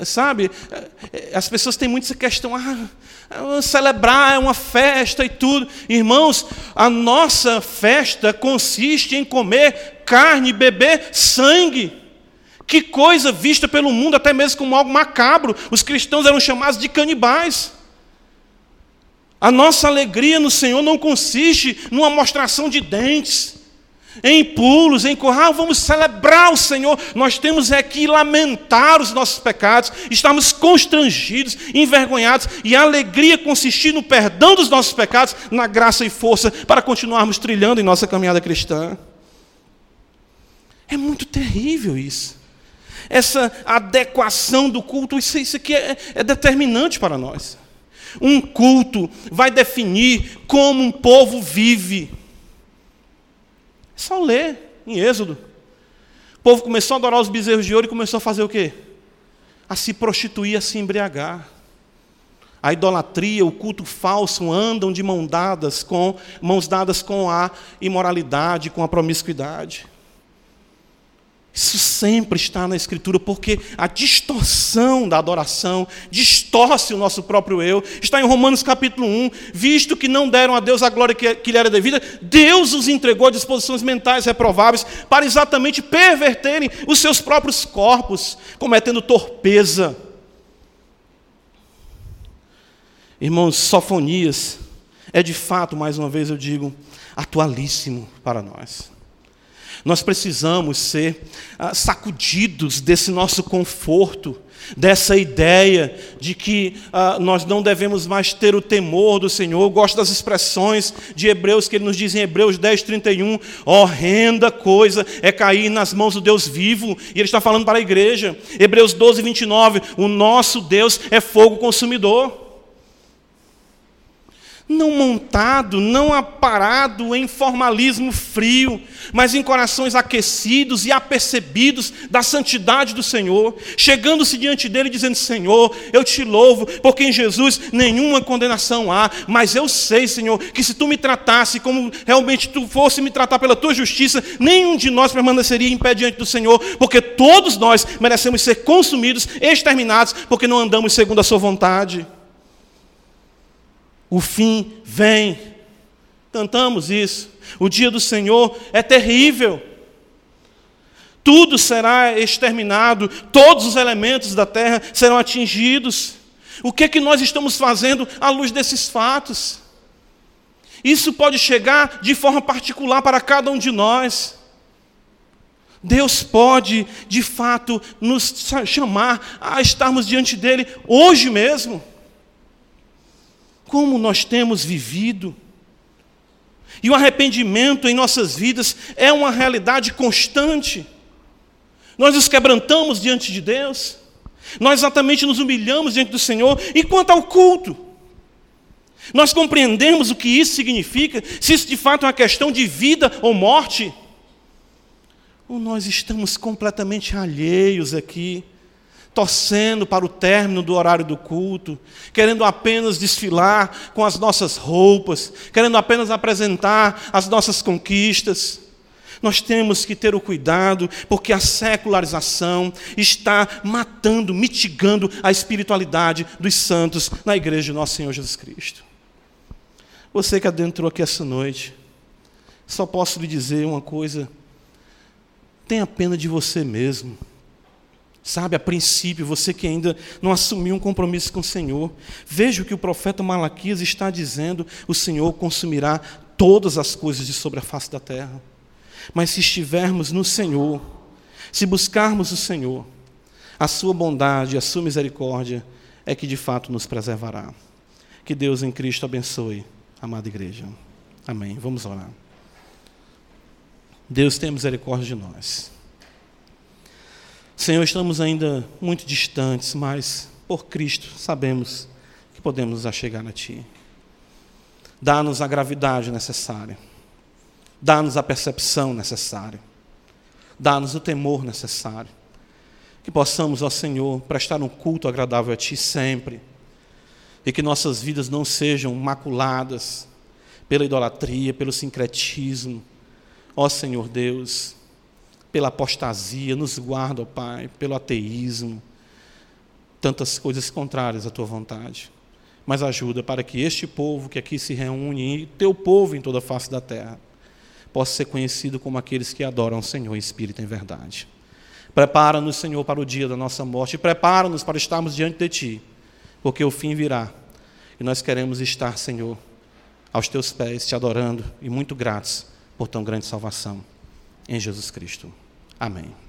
[0.05, 0.49] sabe?
[1.33, 5.67] As pessoas têm muito essa questão, ah, celebrar é uma festa e tudo.
[5.89, 11.91] Irmãos, a nossa festa consiste em comer carne, beber sangue.
[12.65, 15.53] Que coisa vista pelo mundo até mesmo como algo macabro.
[15.69, 17.73] Os cristãos eram chamados de canibais.
[19.41, 23.57] A nossa alegria no Senhor não consiste numa mostração de dentes
[24.23, 26.99] em pulos, em corral, vamos celebrar o Senhor.
[27.15, 33.93] Nós temos é que lamentar os nossos pecados, estamos constrangidos, envergonhados, e a alegria consistir
[33.93, 38.41] no perdão dos nossos pecados, na graça e força para continuarmos trilhando em nossa caminhada
[38.41, 38.97] cristã.
[40.87, 42.37] É muito terrível isso.
[43.09, 47.57] Essa adequação do culto, isso, isso aqui é, é determinante para nós.
[48.21, 52.11] Um culto vai definir como um povo vive.
[53.97, 55.35] É só ler em Êxodo.
[56.35, 58.71] O povo começou a adorar os bezerros de ouro e começou a fazer o quê?
[59.67, 61.49] A se prostituir, a se embriagar.
[62.61, 67.49] A idolatria, o culto falso andam de mão dadas com, mãos dadas com a
[67.81, 69.87] imoralidade, com a promiscuidade.
[71.57, 77.83] Isso sempre está na Escritura, porque a distorção da adoração distorce o nosso próprio eu.
[77.99, 79.31] Está em Romanos capítulo 1.
[79.55, 83.25] Visto que não deram a Deus a glória que, lhe era devida, Deus os entregou
[83.25, 89.97] a disposições mentais reprováveis para exatamente perverterem os seus próprios corpos, cometendo torpeza.
[93.19, 94.59] Irmãos, Sofonias
[95.11, 96.71] é de fato, mais uma vez eu digo,
[97.15, 98.95] atualíssimo para nós.
[99.87, 101.23] Nós precisamos ser
[101.57, 104.37] ah, sacudidos desse nosso conforto,
[104.75, 109.61] dessa ideia de que ah, nós não devemos mais ter o temor do Senhor.
[109.61, 114.51] Eu gosto das expressões de Hebreus, que ele nos diz em Hebreus 10, 31, horrenda
[114.51, 118.37] coisa é cair nas mãos do Deus vivo, e ele está falando para a igreja.
[118.59, 122.46] Hebreus 12, 29, o nosso Deus é fogo consumidor
[124.69, 128.81] não montado, não aparado em formalismo frio,
[129.13, 135.73] mas em corações aquecidos e apercebidos da santidade do Senhor, chegando-se diante dele dizendo: Senhor,
[135.93, 140.73] eu te louvo, porque em Jesus nenhuma condenação há, mas eu sei, Senhor, que se
[140.73, 145.13] tu me tratasse como realmente tu fosse me tratar pela tua justiça, nenhum de nós
[145.13, 150.59] permaneceria em pé diante do Senhor, porque todos nós merecemos ser consumidos, exterminados, porque não
[150.59, 152.05] andamos segundo a sua vontade.
[154.09, 155.55] O fim vem.
[156.31, 157.29] Cantamos isso.
[157.59, 159.61] O dia do Senhor é terrível.
[161.23, 166.13] Tudo será exterminado, todos os elementos da terra serão atingidos.
[166.63, 169.59] O que é que nós estamos fazendo à luz desses fatos?
[170.83, 174.37] Isso pode chegar de forma particular para cada um de nós.
[175.83, 181.83] Deus pode, de fato, nos chamar a estarmos diante dele hoje mesmo
[183.67, 185.35] como nós temos vivido.
[186.81, 190.85] E o arrependimento em nossas vidas é uma realidade constante.
[191.97, 193.97] Nós nos quebrantamos diante de Deus,
[194.59, 196.59] nós exatamente nos humilhamos diante do Senhor.
[196.75, 197.75] E quanto ao culto,
[199.13, 203.11] nós compreendemos o que isso significa, se isso de fato é uma questão de vida
[203.21, 203.93] ou morte,
[205.47, 208.43] ou nós estamos completamente alheios aqui
[209.17, 211.75] torcendo para o término do horário do culto,
[212.13, 218.59] querendo apenas desfilar com as nossas roupas, querendo apenas apresentar as nossas conquistas.
[219.19, 226.53] Nós temos que ter o cuidado, porque a secularização está matando, mitigando a espiritualidade dos
[226.53, 228.83] santos na igreja de nosso Senhor Jesus Cristo.
[230.13, 231.73] Você que adentrou aqui essa noite,
[232.67, 234.29] só posso lhe dizer uma coisa:
[235.67, 237.17] tenha pena de você mesmo.
[238.27, 241.89] Sabe, a princípio, você que ainda não assumiu um compromisso com o Senhor,
[242.27, 245.97] veja o que o profeta Malaquias está dizendo: o Senhor consumirá
[246.35, 248.41] todas as coisas de sobre a face da terra.
[249.13, 250.81] Mas se estivermos no Senhor,
[251.53, 252.85] se buscarmos o Senhor,
[253.57, 255.65] a sua bondade, a sua misericórdia
[256.05, 257.53] é que de fato nos preservará.
[258.25, 259.63] Que Deus em Cristo abençoe,
[260.01, 260.65] amada igreja.
[261.25, 261.57] Amém.
[261.57, 262.09] Vamos orar.
[264.09, 265.76] Deus tenha misericórdia de nós.
[267.57, 271.87] Senhor, estamos ainda muito distantes, mas por Cristo sabemos
[272.35, 273.65] que podemos nos achegar a Ti.
[275.01, 276.77] Dá-nos a gravidade necessária,
[277.81, 279.59] dá-nos a percepção necessária,
[280.57, 282.11] dá-nos o temor necessário.
[283.03, 286.39] Que possamos, ó Senhor, prestar um culto agradável a Ti sempre,
[287.43, 290.07] e que nossas vidas não sejam maculadas
[290.69, 292.83] pela idolatria, pelo sincretismo.
[293.55, 294.76] Ó Senhor Deus,
[295.51, 298.81] pela apostasia, nos guarda, ó Pai, pelo ateísmo,
[300.01, 302.11] tantas coisas contrárias à tua vontade.
[302.65, 306.39] Mas ajuda para que este povo que aqui se reúne, e teu povo em toda
[306.39, 307.19] a face da terra,
[307.93, 311.27] possa ser conhecido como aqueles que adoram o Senhor em espírito e em verdade.
[311.95, 315.81] Prepara-nos, Senhor, para o dia da nossa morte, prepara-nos para estarmos diante de Ti,
[316.43, 317.31] porque o fim virá.
[317.99, 319.37] E nós queremos estar, Senhor,
[320.13, 322.45] aos Teus pés, te adorando e muito gratos
[322.77, 323.83] por tão grande salvação
[324.47, 325.31] em Jesus Cristo.
[325.79, 326.26] Amém.